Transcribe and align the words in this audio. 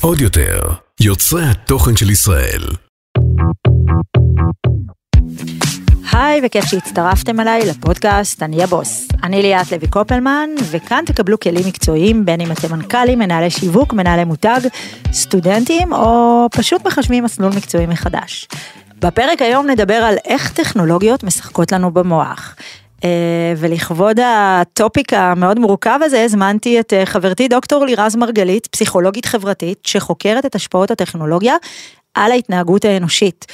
עוד 0.00 0.20
יותר, 0.20 0.60
יוצרי 1.00 1.44
התוכן 1.44 1.96
של 1.96 2.10
ישראל. 2.10 2.62
היי, 6.12 6.40
וכיף 6.44 6.64
שהצטרפתם 6.64 7.40
אליי 7.40 7.66
לפודקאסט 7.66 8.42
אני 8.42 8.62
הבוס. 8.62 9.08
אני 9.22 9.42
ליאת 9.42 9.72
לוי 9.72 9.88
קופלמן, 9.88 10.48
וכאן 10.70 11.04
תקבלו 11.06 11.40
כלים 11.40 11.66
מקצועיים, 11.66 12.24
בין 12.24 12.40
אם 12.40 12.52
אתם 12.52 12.76
מנכ"לים, 12.76 13.18
מנהלי 13.18 13.50
שיווק, 13.50 13.92
מנהלי 13.92 14.24
מותג, 14.24 14.60
סטודנטים, 15.12 15.92
או 15.92 16.46
פשוט 16.50 16.86
מחשבים 16.86 17.24
מסלול 17.24 17.52
מקצועי 17.56 17.86
מחדש. 17.86 18.48
בפרק 18.98 19.42
היום 19.42 19.70
נדבר 19.70 19.94
על 19.94 20.14
איך 20.24 20.52
טכנולוגיות 20.52 21.24
משחקות 21.24 21.72
לנו 21.72 21.90
במוח. 21.90 22.56
אה, 23.04 23.52
ולכבוד 23.56 24.20
הטופיק 24.24 25.12
המאוד 25.12 25.58
מורכב 25.58 25.98
הזה, 26.02 26.24
הזמנתי 26.24 26.80
את 26.80 26.92
אה, 26.92 27.06
חברתי 27.06 27.48
דוקטור 27.48 27.84
לירז 27.84 28.16
מרגלית, 28.16 28.66
פסיכולוגית 28.66 29.26
חברתית, 29.26 29.78
שחוקרת 29.86 30.46
את 30.46 30.54
השפעות 30.54 30.90
הטכנולוגיה 30.90 31.56
על 32.14 32.32
ההתנהגות 32.32 32.84
האנושית. 32.84 33.46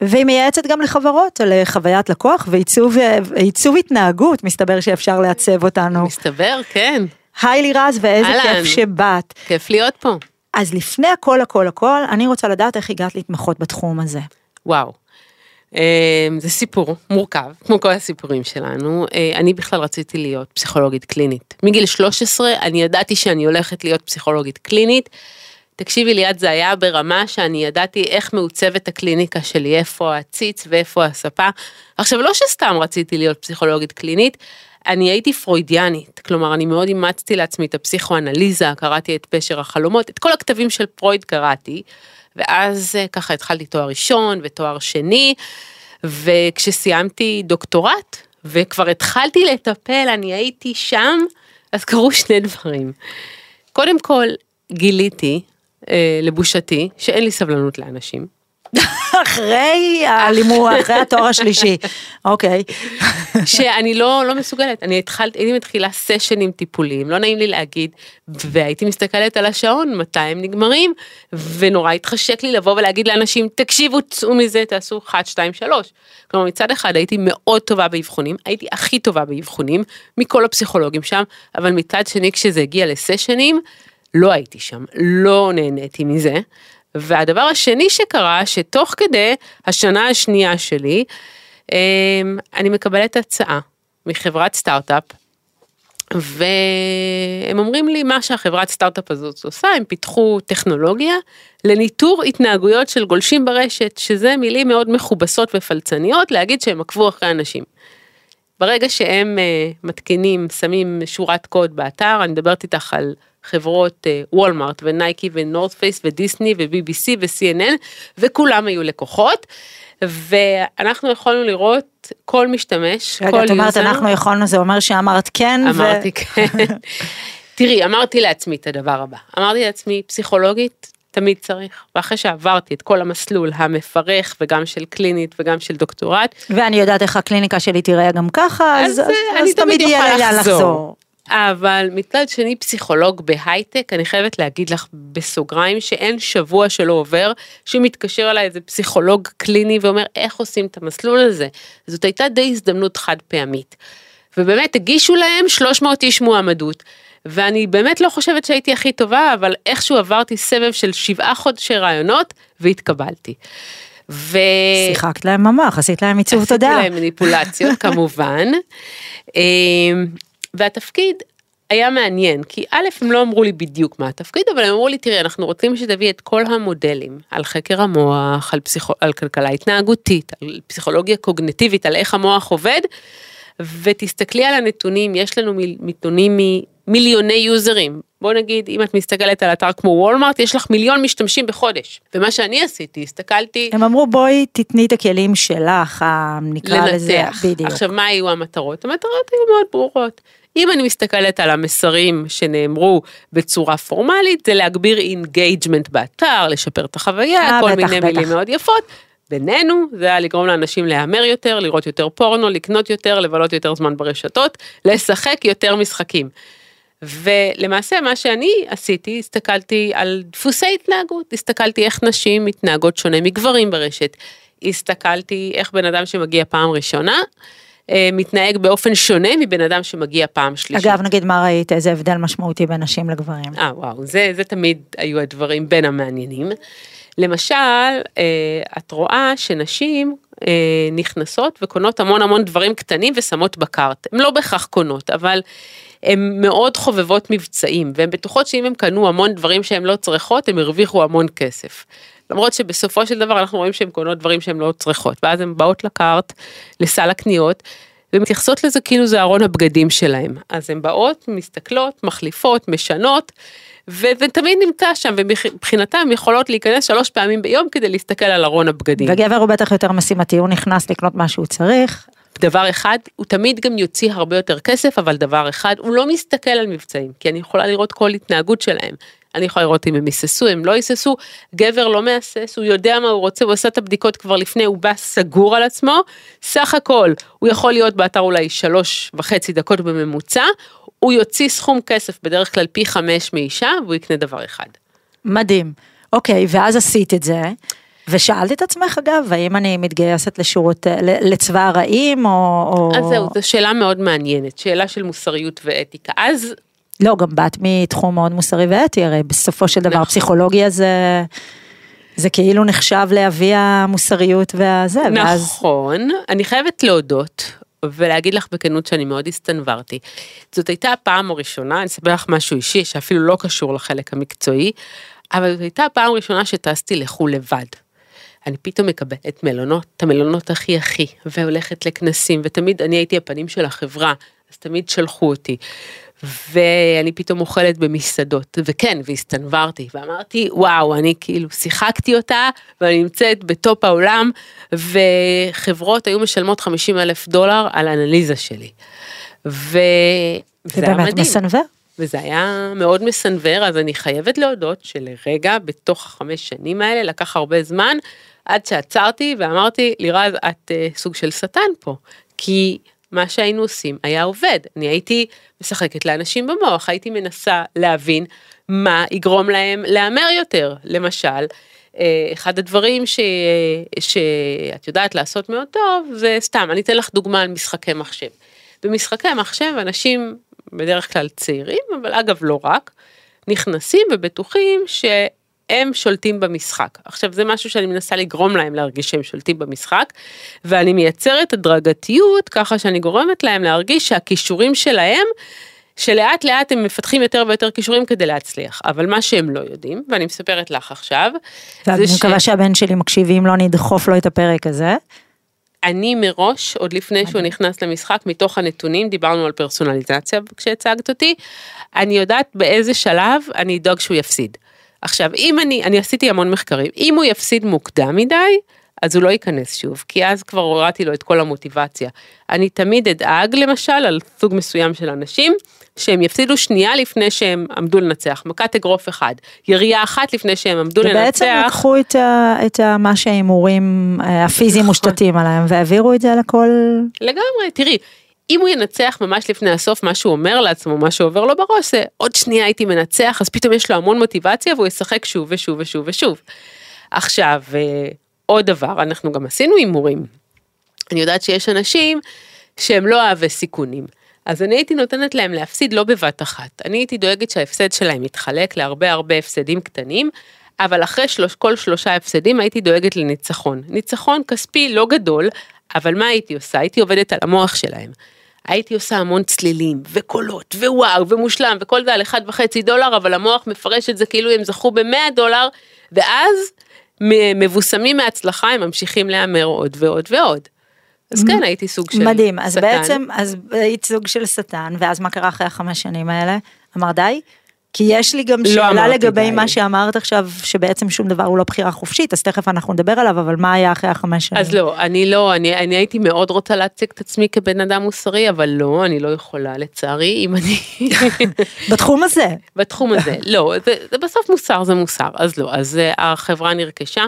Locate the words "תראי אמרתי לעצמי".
127.54-128.56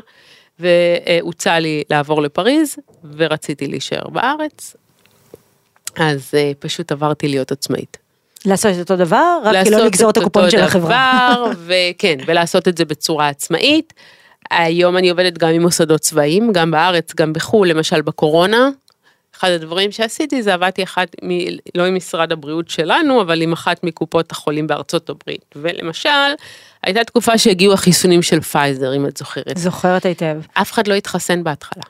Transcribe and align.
והוצע 0.59 1.59
לי 1.59 1.83
לעבור 1.91 2.23
לפריז, 2.23 2.77
ורציתי 3.17 3.67
להישאר 3.67 4.09
בארץ, 4.09 4.77
אז 5.97 6.31
אה, 6.35 6.53
פשוט 6.59 6.93
עברתי 6.93 7.29
להיות 7.29 7.53
עצמאית. 7.53 8.04
לעשות 8.47 8.73
את 8.75 8.79
אותו 8.79 8.97
דבר, 8.97 9.39
רק 9.45 9.67
לא 9.67 9.79
לגזור 9.79 10.11
את 10.11 10.17
הקופון 10.17 10.51
של 10.51 10.61
החברה. 10.61 11.37
וכן, 11.67 12.17
ולעשות 12.27 12.69
את 12.69 12.79
זה 12.79 12.85
בצורה 12.85 13.29
עצמאית. 13.29 13.93
היום 14.51 14.97
אני 14.97 15.11
עובדת 15.11 15.39
גם 15.39 15.49
עם 15.49 15.63
מוסדות 15.63 16.01
צבאיים, 16.01 16.53
גם 16.53 16.71
בארץ, 16.71 17.15
גם 17.17 17.33
בחו"ל, 17.33 17.69
למשל 17.69 18.03
בקורונה. 18.03 18.69
אחד 19.37 19.51
הדברים 19.51 19.93
שעשיתי 19.93 20.43
זה 20.43 20.55
עבדתי 20.55 20.83
אחת, 20.83 21.09
מ, 21.25 21.29
לא 21.75 21.87
עם 21.87 21.95
משרד 21.95 22.33
הבריאות 22.33 22.69
שלנו, 22.69 23.21
אבל 23.21 23.43
עם 23.43 23.53
אחת 23.53 23.85
מקופות 23.85 24.33
החולים 24.33 24.67
בארצות 24.67 25.11
הברית. 25.11 25.45
ולמשל, 25.57 26.09
הייתה 26.83 27.05
תקופה 27.05 27.39
שהגיעו 27.39 27.73
החיסונים 27.73 28.23
של 28.23 28.41
פייזר, 28.41 28.97
אם 28.97 29.07
את 29.07 29.17
זוכרת. 29.17 29.59
זוכרת 29.59 30.07
היטב. 30.07 30.37
אף 30.55 30.73
אחד 30.73 30.89
לא 30.89 30.95
התחסן 30.95 31.45
בהתחלה. 31.45 31.83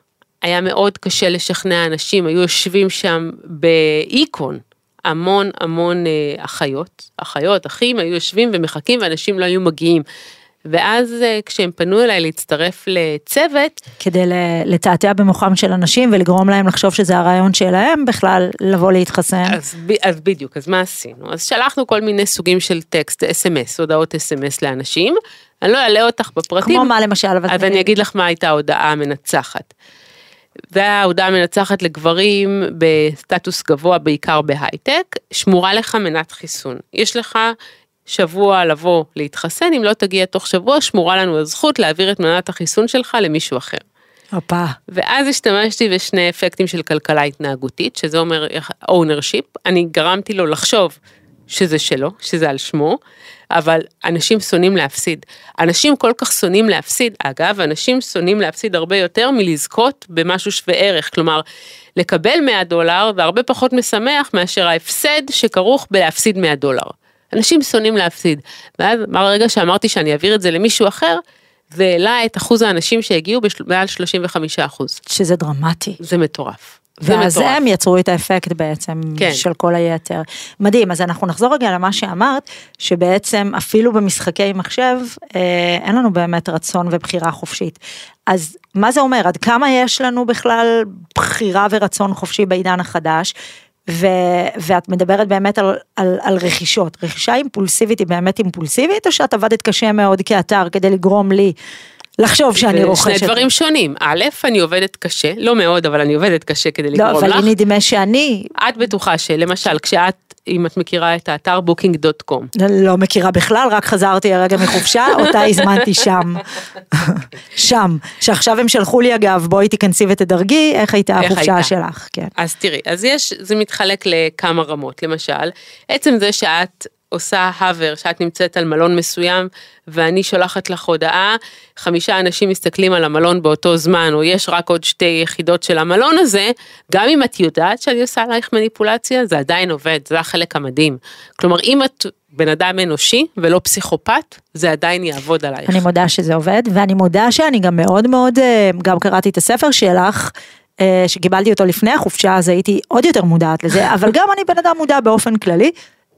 היה 0.43 0.61
מאוד 0.61 0.99
קשה 0.99 1.29
לשכנע 1.29 1.87
אנשים, 1.87 2.27
היו 2.27 2.41
יושבים 2.41 2.91
שם 2.91 3.31
באיקון, 3.45 4.59
המון 5.05 5.51
המון 5.61 6.07
אה, 6.07 6.45
אחיות, 6.45 7.11
אחיות, 7.17 7.67
אחים 7.67 7.99
היו 7.99 8.15
יושבים 8.15 8.51
ומחכים 8.53 9.01
ואנשים 9.03 9.39
לא 9.39 9.45
היו 9.45 9.61
מגיעים. 9.61 10.03
ואז 10.65 11.13
אה, 11.23 11.41
כשהם 11.47 11.71
פנו 11.77 12.05
אליי 12.05 12.21
להצטרף 12.21 12.85
לצוות. 12.87 13.81
כדי 13.99 14.23
לתעתע 14.65 15.13
במוחם 15.13 15.57
של 15.57 15.73
אנשים 15.73 16.11
ולגרום 16.13 16.49
להם 16.49 16.67
לחשוב 16.67 16.95
שזה 16.95 17.19
הרעיון 17.19 17.55
שלהם 17.55 18.05
בכלל 18.05 18.51
לבוא 18.61 18.93
להתחסן. 18.93 19.55
אז, 19.55 19.77
אז 20.03 20.21
בדיוק, 20.21 20.57
אז 20.57 20.69
מה 20.69 20.81
עשינו? 20.81 21.33
אז 21.33 21.45
שלחנו 21.45 21.87
כל 21.87 22.01
מיני 22.01 22.27
סוגים 22.27 22.61
של 22.61 22.83
טקסט, 22.83 23.25
אס.אם.אס, 23.25 23.81
הודעות 23.81 24.15
אס.אם.אס 24.15 24.63
לאנשים. 24.63 25.15
אני 25.63 25.73
לא 25.73 25.79
אעלה 25.79 26.07
אותך 26.07 26.31
בפרטים. 26.37 26.75
כמו 26.75 26.85
מה 26.85 27.01
למשל? 27.01 27.29
אבל 27.29 27.67
אני 27.67 27.81
אגיד 27.81 27.99
לך 27.99 28.11
מה 28.15 28.27
הייתה 28.27 28.49
ההודעה 28.49 28.93
המנצחת. 28.93 29.75
וההודעה 30.73 31.27
המנצחת 31.27 31.83
לגברים 31.83 32.63
בסטטוס 32.79 33.63
גבוה 33.63 33.99
בעיקר 33.99 34.43
בהייטק, 34.43 35.17
שמורה 35.31 35.75
לך 35.75 35.95
מנת 35.95 36.33
חיסון. 36.33 36.77
יש 36.93 37.17
לך 37.17 37.39
שבוע 38.07 38.65
לבוא 38.65 39.05
להתחסן, 39.17 39.73
אם 39.77 39.85
לא 39.85 39.93
תגיע 39.93 40.27
תוך 40.27 40.47
שבוע, 40.47 40.81
שמורה 40.81 41.17
לנו 41.17 41.39
הזכות 41.39 41.79
להעביר 41.79 42.13
את 42.13 42.21
מנת 42.21 42.49
החיסון 42.49 42.89
שלך 42.89 43.17
למישהו 43.21 43.59
אחר. 43.59 43.79
הופה. 44.33 44.65
ואז 44.89 45.29
השתמשתי 45.29 45.89
בשני 45.89 46.29
אפקטים 46.31 46.67
של 46.67 46.83
כלכלה 46.83 47.23
התנהגותית, 47.23 47.97
שזה 47.97 48.19
אומר 48.19 48.47
ownership, 48.91 49.61
אני 49.67 49.87
גרמתי 49.91 50.33
לו 50.33 50.47
לחשוב 50.47 50.99
שזה 51.47 51.79
שלו, 51.79 52.11
שזה 52.21 52.51
על 52.51 52.59
שמו, 52.59 52.99
אבל 53.51 53.81
אנשים 54.05 54.41
שונאים 54.41 54.77
להפסיד. 54.77 55.27
אנשים 55.59 55.97
כל 55.97 56.13
כך 56.19 56.33
שונאים 56.33 56.69
להפסיד, 56.69 57.15
אגב, 57.19 57.61
אנשים 57.61 58.01
שונאים 58.01 58.41
להפסיד 58.41 58.77
הרבה 58.77 58.97
יותר 58.97 59.31
מלזכות 59.31 60.07
במשהו 60.09 60.53
שווה 60.53 60.75
ערך, 60.75 61.15
כלומר, 61.15 61.41
לקבל 61.97 62.41
100 62.47 62.65
דולר 62.65 63.13
זה 63.17 63.23
הרבה 63.23 63.43
פחות 63.43 63.73
משמח 63.73 64.31
מאשר 64.35 64.67
ההפסד 64.67 65.23
שכרוך 65.31 65.87
בלהפסיד 65.91 66.39
100 66.39 66.55
דולר. 66.55 66.91
אנשים 67.33 67.63
שונאים 67.63 67.97
להפסיד. 67.97 68.41
ואז 68.79 69.01
ברגע 69.09 69.49
שאמרתי 69.49 69.89
שאני 69.89 70.13
אעביר 70.13 70.35
את 70.35 70.43
זה 70.43 70.51
למישהו 70.51 70.89
אחר, 70.89 71.19
זה 71.71 71.85
העלה 71.85 72.25
את 72.25 72.37
אחוז 72.37 72.63
האנשים 72.63 73.03
שהגיעו 73.03 73.41
במעל 73.61 73.87
35 73.87 74.59
אחוז. 74.59 75.01
שזה 75.09 75.37
דרמטי. 75.37 75.97
זה 76.01 76.19
מטורף. 76.19 76.79
ואז 77.01 77.37
הם 77.37 77.67
יצרו 77.67 77.99
את 77.99 78.09
האפקט 78.09 78.53
בעצם 78.53 79.01
כן. 79.17 79.33
של 79.33 79.55
כל 79.55 79.75
היתר. 79.75 80.23
מדהים, 80.61 80.91
אז 80.91 81.01
אנחנו 81.01 81.27
נחזור 81.27 81.55
רגע 81.55 81.71
למה 81.71 81.93
שאמרת, 81.93 82.51
שבעצם 82.79 83.53
אפילו 83.57 83.93
במשחקי 83.93 84.53
מחשב 84.53 84.97
אה, 85.37 85.79
אין 85.83 85.97
לנו 85.97 86.13
באמת 86.13 86.49
רצון 86.49 86.89
ובחירה 86.91 87.31
חופשית. 87.31 87.79
אז 88.27 88.57
מה 88.75 88.93
זה 88.93 89.01
אומר? 89.01 89.29
עד 89.29 89.37
כמה 89.37 89.71
יש 89.71 90.01
לנו 90.01 90.27
בכלל 90.27 90.85
בחירה 91.15 91.67
ורצון 91.71 92.15
חופשי 92.15 92.47
בעידן 92.47 92.81
החדש? 92.81 93.35
ו, 93.91 94.07
ואת 94.57 94.89
מדברת 94.89 95.29
באמת 95.29 95.59
על, 95.59 95.77
על, 95.97 96.19
על 96.23 96.37
רכישות, 96.37 96.97
רכישה 97.03 97.35
אימפולסיבית 97.35 97.99
היא 97.99 98.07
באמת 98.07 98.39
אימפולסיבית 98.39 99.07
או 99.07 99.13
שאת 99.13 99.35
עבדת 99.35 99.63
קשה 99.63 99.93
מאוד 99.93 100.23
כאתר 100.25 100.69
כדי 100.73 100.91
לגרום 100.91 101.33
לי 101.33 101.53
לחשוב 102.19 102.57
שאני 102.57 102.85
רוכשת. 102.85 103.19
שני 103.19 103.29
דברים 103.29 103.51
שונים, 103.51 103.95
א', 104.01 104.25
אני 104.45 104.59
עובדת 104.59 104.97
קשה, 104.97 105.33
לא 105.37 105.57
מאוד, 105.57 105.87
אבל 105.87 106.01
אני 106.01 106.15
עובדת 106.15 106.45
קשה 106.45 106.71
כדי 106.71 106.91
לגרום 106.91 107.11
לך. 107.11 107.23
לא, 107.23 107.39
אבל 107.39 107.49
נדמה 107.49 107.81
שאני... 107.81 108.45
את 108.69 108.77
בטוחה 108.77 109.19
שלמשל, 109.19 109.79
כשאת, 109.79 110.35
אם 110.49 110.67
את 110.67 110.77
מכירה 110.77 111.17
את 111.17 111.29
האתר 111.29 111.61
בוקינג.קום. 111.61 112.47
לא 112.71 112.97
מכירה 112.97 113.31
בכלל, 113.31 113.69
רק 113.71 113.85
חזרתי 113.85 114.33
הרגע 114.33 114.57
מחופשה, 114.57 115.07
אותה 115.27 115.43
הזמנתי 115.45 115.95
שם. 115.95 116.35
שם. 117.57 117.97
שעכשיו 118.21 118.61
הם 118.61 118.69
שלחו 118.69 119.01
לי 119.01 119.15
אגב, 119.15 119.47
בואי 119.51 119.69
תיכנסי 119.69 120.07
ותדרגי, 120.09 120.73
איך 120.75 120.95
הייתה 120.95 121.19
החופשה 121.19 121.63
שלך. 121.63 122.09
כן. 122.13 122.27
אז 122.37 122.55
תראי, 122.55 122.81
אז 122.87 123.05
יש, 123.05 123.33
זה 123.41 123.57
מתחלק 123.57 124.05
לכמה 124.07 124.63
רמות, 124.63 125.03
למשל, 125.03 125.51
עצם 125.89 126.15
זה 126.19 126.33
שאת 126.33 126.87
עושה 127.15 127.51
hover, 127.55 127.95
שאת 127.95 128.21
נמצאת 128.21 128.57
על 128.57 128.65
מלון 128.65 128.97
מסוים, 128.97 129.49
ואני 129.89 130.23
שולחת 130.23 130.71
לך 130.71 130.85
הודעה, 130.85 131.37
חמישה 131.77 132.21
אנשים 132.21 132.49
מסתכלים 132.49 132.93
על 132.93 133.05
המלון 133.05 133.43
באותו 133.43 133.77
זמן, 133.77 134.11
או 134.15 134.25
יש 134.25 134.49
רק 134.49 134.69
עוד 134.69 134.85
שתי 134.85 135.21
יחידות 135.23 135.63
של 135.63 135.79
המלון 135.79 136.19
הזה, 136.19 136.51
גם 136.93 137.09
אם 137.09 137.23
את 137.23 137.41
יודעת 137.41 137.83
שאני 137.83 138.01
עושה 138.01 138.23
עלייך 138.23 138.51
מניפולציה, 138.53 139.27
זה 139.27 139.39
עדיין 139.39 139.71
עובד, 139.71 140.01
זה 140.09 140.21
החלק 140.21 140.57
המדהים. 140.57 140.99
כלומר, 141.37 141.61
אם 141.61 141.83
את 141.85 142.07
בן 142.33 142.49
אדם 142.49 142.79
אנושי 142.79 143.27
ולא 143.37 143.61
פסיכופת, 143.65 144.41
זה 144.55 144.73
עדיין 144.73 145.05
יעבוד 145.05 145.45
עלייך. 145.45 145.71
אני 145.71 145.81
מודה 145.81 146.09
שזה 146.09 146.35
עובד, 146.35 146.63
ואני 146.75 146.95
מודה 146.95 147.33
שאני 147.33 147.59
גם 147.59 147.77
מאוד 147.77 148.07
מאוד, 148.07 148.39
אה, 148.39 148.71
גם 148.83 148.99
קראתי 148.99 149.29
את 149.29 149.37
הספר 149.37 149.71
שלך. 149.71 150.31
אה, 150.81 151.05
שקיבלתי 151.07 151.51
אותו 151.51 151.65
לפני 151.65 151.91
החופשה 151.91 152.37
אז 152.37 152.49
הייתי 152.49 152.81
עוד 152.89 153.05
יותר 153.05 153.25
מודעת 153.25 153.65
לזה 153.65 153.95
אבל 153.95 154.11
גם 154.13 154.29
אני 154.33 154.43
בן 154.49 154.59
אדם 154.59 154.77
מודע 154.79 155.01
באופן 155.01 155.37
כללי 155.37 155.71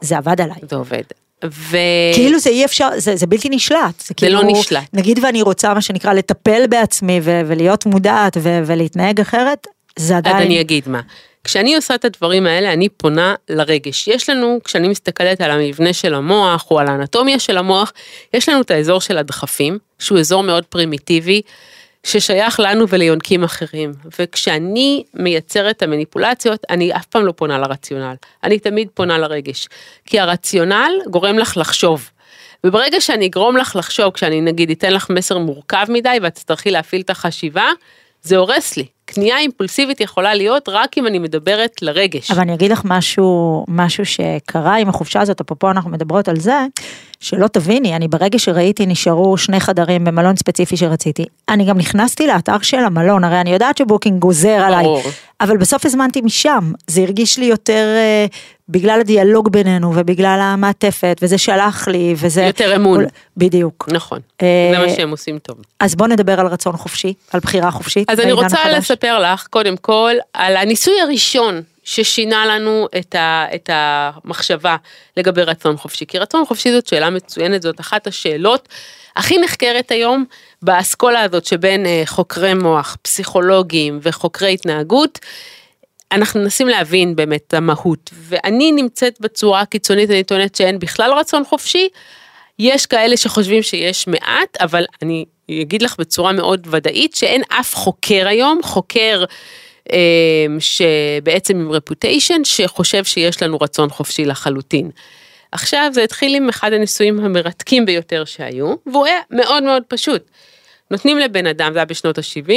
זה 0.06 0.16
עבד 0.16 0.40
עליי. 0.40 0.56
זה 0.70 0.76
עובד. 0.76 1.02
ו... 1.44 1.76
כאילו 2.14 2.38
זה 2.38 2.50
אי 2.50 2.64
אפשר, 2.64 2.88
זה, 2.96 3.16
זה 3.16 3.26
בלתי 3.26 3.48
נשלט. 3.48 4.00
זה, 4.00 4.04
זה 4.08 4.14
כאילו, 4.14 4.42
לא 4.42 4.48
נשלט. 4.48 4.88
נגיד 4.92 5.24
ואני 5.24 5.42
רוצה 5.42 5.74
מה 5.74 5.80
שנקרא 5.80 6.12
לטפל 6.12 6.66
בעצמי 6.66 7.20
ו- 7.22 7.40
ולהיות 7.46 7.86
מודעת 7.86 8.36
ו- 8.40 8.60
ולהתנהג 8.66 9.20
אחרת, 9.20 9.66
זה 9.98 10.16
עדיין... 10.16 10.36
אז 10.36 10.42
אני 10.42 10.60
אגיד 10.60 10.88
מה. 10.88 11.00
כשאני 11.44 11.76
עושה 11.76 11.94
את 11.94 12.04
הדברים 12.04 12.46
האלה, 12.46 12.72
אני 12.72 12.88
פונה 12.88 13.34
לרגש. 13.48 14.08
יש 14.08 14.30
לנו, 14.30 14.58
כשאני 14.64 14.88
מסתכלת 14.88 15.40
על 15.40 15.50
המבנה 15.50 15.92
של 15.92 16.14
המוח 16.14 16.70
או 16.70 16.78
על 16.78 16.86
האנטומיה 16.88 17.38
של 17.38 17.58
המוח, 17.58 17.92
יש 18.34 18.48
לנו 18.48 18.60
את 18.60 18.70
האזור 18.70 19.00
של 19.00 19.18
הדחפים, 19.18 19.78
שהוא 19.98 20.18
אזור 20.18 20.42
מאוד 20.42 20.64
פרימיטיבי. 20.64 21.42
ששייך 22.06 22.60
לנו 22.60 22.88
וליונקים 22.88 23.44
אחרים. 23.44 23.92
וכשאני 24.18 25.04
מייצרת 25.14 25.76
את 25.76 25.82
המניפולציות, 25.82 26.64
אני 26.70 26.96
אף 26.96 27.06
פעם 27.06 27.26
לא 27.26 27.32
פונה 27.32 27.58
לרציונל, 27.58 28.14
אני 28.44 28.58
תמיד 28.58 28.88
פונה 28.94 29.18
לרגש. 29.18 29.68
כי 30.04 30.20
הרציונל 30.20 30.92
גורם 31.10 31.38
לך 31.38 31.56
לחשוב. 31.56 32.10
וברגע 32.64 33.00
שאני 33.00 33.26
אגרום 33.26 33.56
לך 33.56 33.76
לחשוב, 33.76 34.12
כשאני 34.12 34.40
נגיד 34.40 34.70
אתן 34.70 34.92
לך 34.92 35.10
מסר 35.10 35.38
מורכב 35.38 35.86
מדי 35.88 36.18
ואת 36.22 36.34
תצטרכי 36.34 36.70
להפעיל 36.70 37.02
את 37.02 37.10
החשיבה, 37.10 37.66
זה 38.22 38.36
הורס 38.36 38.76
לי. 38.76 38.86
קנייה 39.04 39.38
אימפולסיבית 39.38 40.00
יכולה 40.00 40.34
להיות 40.34 40.68
רק 40.68 40.98
אם 40.98 41.06
אני 41.06 41.18
מדברת 41.18 41.82
לרגש. 41.82 42.30
אבל 42.30 42.40
אני 42.40 42.54
אגיד 42.54 42.72
לך 42.72 42.80
משהו, 42.84 43.64
משהו 43.68 44.04
שקרה 44.06 44.76
עם 44.76 44.88
החופשה 44.88 45.20
הזאת, 45.20 45.40
אפרופו 45.40 45.70
אנחנו 45.70 45.90
מדברות 45.90 46.28
על 46.28 46.40
זה, 46.40 46.66
שלא 47.26 47.46
תביני, 47.46 47.96
אני 47.96 48.08
ברגע 48.08 48.38
שראיתי 48.38 48.86
נשארו 48.86 49.36
שני 49.36 49.60
חדרים 49.60 50.04
במלון 50.04 50.36
ספציפי 50.36 50.76
שרציתי, 50.76 51.24
אני 51.48 51.64
גם 51.64 51.78
נכנסתי 51.78 52.26
לאתר 52.26 52.58
של 52.62 52.78
המלון, 52.78 53.24
הרי 53.24 53.40
אני 53.40 53.52
יודעת 53.52 53.78
שבוקינג 53.78 54.18
גוזר 54.20 54.48
עליי, 54.48 54.86
אבל 55.40 55.56
בסוף 55.56 55.86
הזמנתי 55.86 56.20
משם, 56.20 56.72
זה 56.86 57.00
הרגיש 57.00 57.38
לי 57.38 57.44
יותר 57.44 57.86
אה, 57.96 58.26
בגלל 58.68 59.00
הדיאלוג 59.00 59.48
בינינו 59.48 59.92
ובגלל 59.94 60.38
המעטפת, 60.42 61.18
וזה 61.22 61.38
שלח 61.38 61.88
לי, 61.88 62.14
וזה... 62.16 62.42
יותר 62.42 62.76
אמון. 62.76 63.04
בדיוק. 63.36 63.88
נכון, 63.92 64.18
אה, 64.42 64.72
זה 64.72 64.86
מה 64.86 64.92
שהם 64.96 65.10
עושים 65.10 65.38
טוב. 65.38 65.56
אז 65.80 65.94
בוא 65.94 66.06
נדבר 66.06 66.40
על 66.40 66.46
רצון 66.46 66.76
חופשי, 66.76 67.14
על 67.32 67.40
בחירה 67.40 67.70
חופשית. 67.70 68.10
אז 68.10 68.20
אני 68.20 68.32
רוצה 68.32 68.46
החדש. 68.46 68.74
לספר 68.74 69.18
לך, 69.18 69.46
קודם 69.50 69.76
כל, 69.76 70.12
על 70.32 70.56
הניסוי 70.56 71.00
הראשון 71.00 71.62
ששינה 71.86 72.46
לנו 72.46 72.88
את, 72.98 73.14
ה, 73.14 73.46
את 73.54 73.70
המחשבה 73.72 74.76
לגבי 75.16 75.42
רצון 75.42 75.76
חופשי. 75.76 76.06
כי 76.06 76.18
רצון 76.18 76.46
חופשי 76.46 76.72
זאת 76.72 76.86
שאלה 76.86 77.10
מצוינת, 77.10 77.62
זאת 77.62 77.80
אחת 77.80 78.06
השאלות 78.06 78.68
הכי 79.16 79.38
נחקרת 79.38 79.90
היום 79.90 80.24
באסכולה 80.62 81.20
הזאת 81.20 81.44
שבין 81.44 81.86
אה, 81.86 82.02
חוקרי 82.06 82.54
מוח, 82.54 82.96
פסיכולוגים 83.02 83.98
וחוקרי 84.02 84.54
התנהגות. 84.54 85.18
אנחנו 86.12 86.40
מנסים 86.40 86.68
להבין 86.68 87.16
באמת 87.16 87.42
את 87.48 87.54
המהות, 87.54 88.10
ואני 88.12 88.72
נמצאת 88.72 89.20
בצורה 89.20 89.60
הקיצונית, 89.60 90.10
אני 90.10 90.24
טוענת 90.24 90.54
שאין 90.54 90.78
בכלל 90.78 91.12
רצון 91.12 91.44
חופשי. 91.44 91.88
יש 92.58 92.86
כאלה 92.86 93.16
שחושבים 93.16 93.62
שיש 93.62 94.06
מעט, 94.06 94.56
אבל 94.60 94.84
אני 95.02 95.24
אגיד 95.50 95.82
לך 95.82 95.96
בצורה 95.98 96.32
מאוד 96.32 96.66
ודאית 96.70 97.16
שאין 97.16 97.42
אף 97.48 97.74
חוקר 97.74 98.28
היום, 98.28 98.60
חוקר 98.62 99.24
שבעצם 100.58 101.56
עם 101.56 101.72
רפוטיישן, 101.72 102.44
שחושב 102.44 103.04
שיש 103.04 103.42
לנו 103.42 103.58
רצון 103.60 103.90
חופשי 103.90 104.24
לחלוטין. 104.24 104.90
עכשיו 105.52 105.90
זה 105.92 106.02
התחיל 106.02 106.34
עם 106.34 106.48
אחד 106.48 106.72
הניסויים 106.72 107.20
המרתקים 107.20 107.86
ביותר 107.86 108.24
שהיו, 108.24 108.74
והוא 108.86 109.06
היה 109.06 109.20
מאוד 109.30 109.62
מאוד 109.62 109.82
פשוט. 109.88 110.22
נותנים 110.90 111.18
לבן 111.18 111.46
אדם, 111.46 111.72
זה 111.72 111.78
היה 111.78 111.84
בשנות 111.86 112.18
ה-70, 112.18 112.52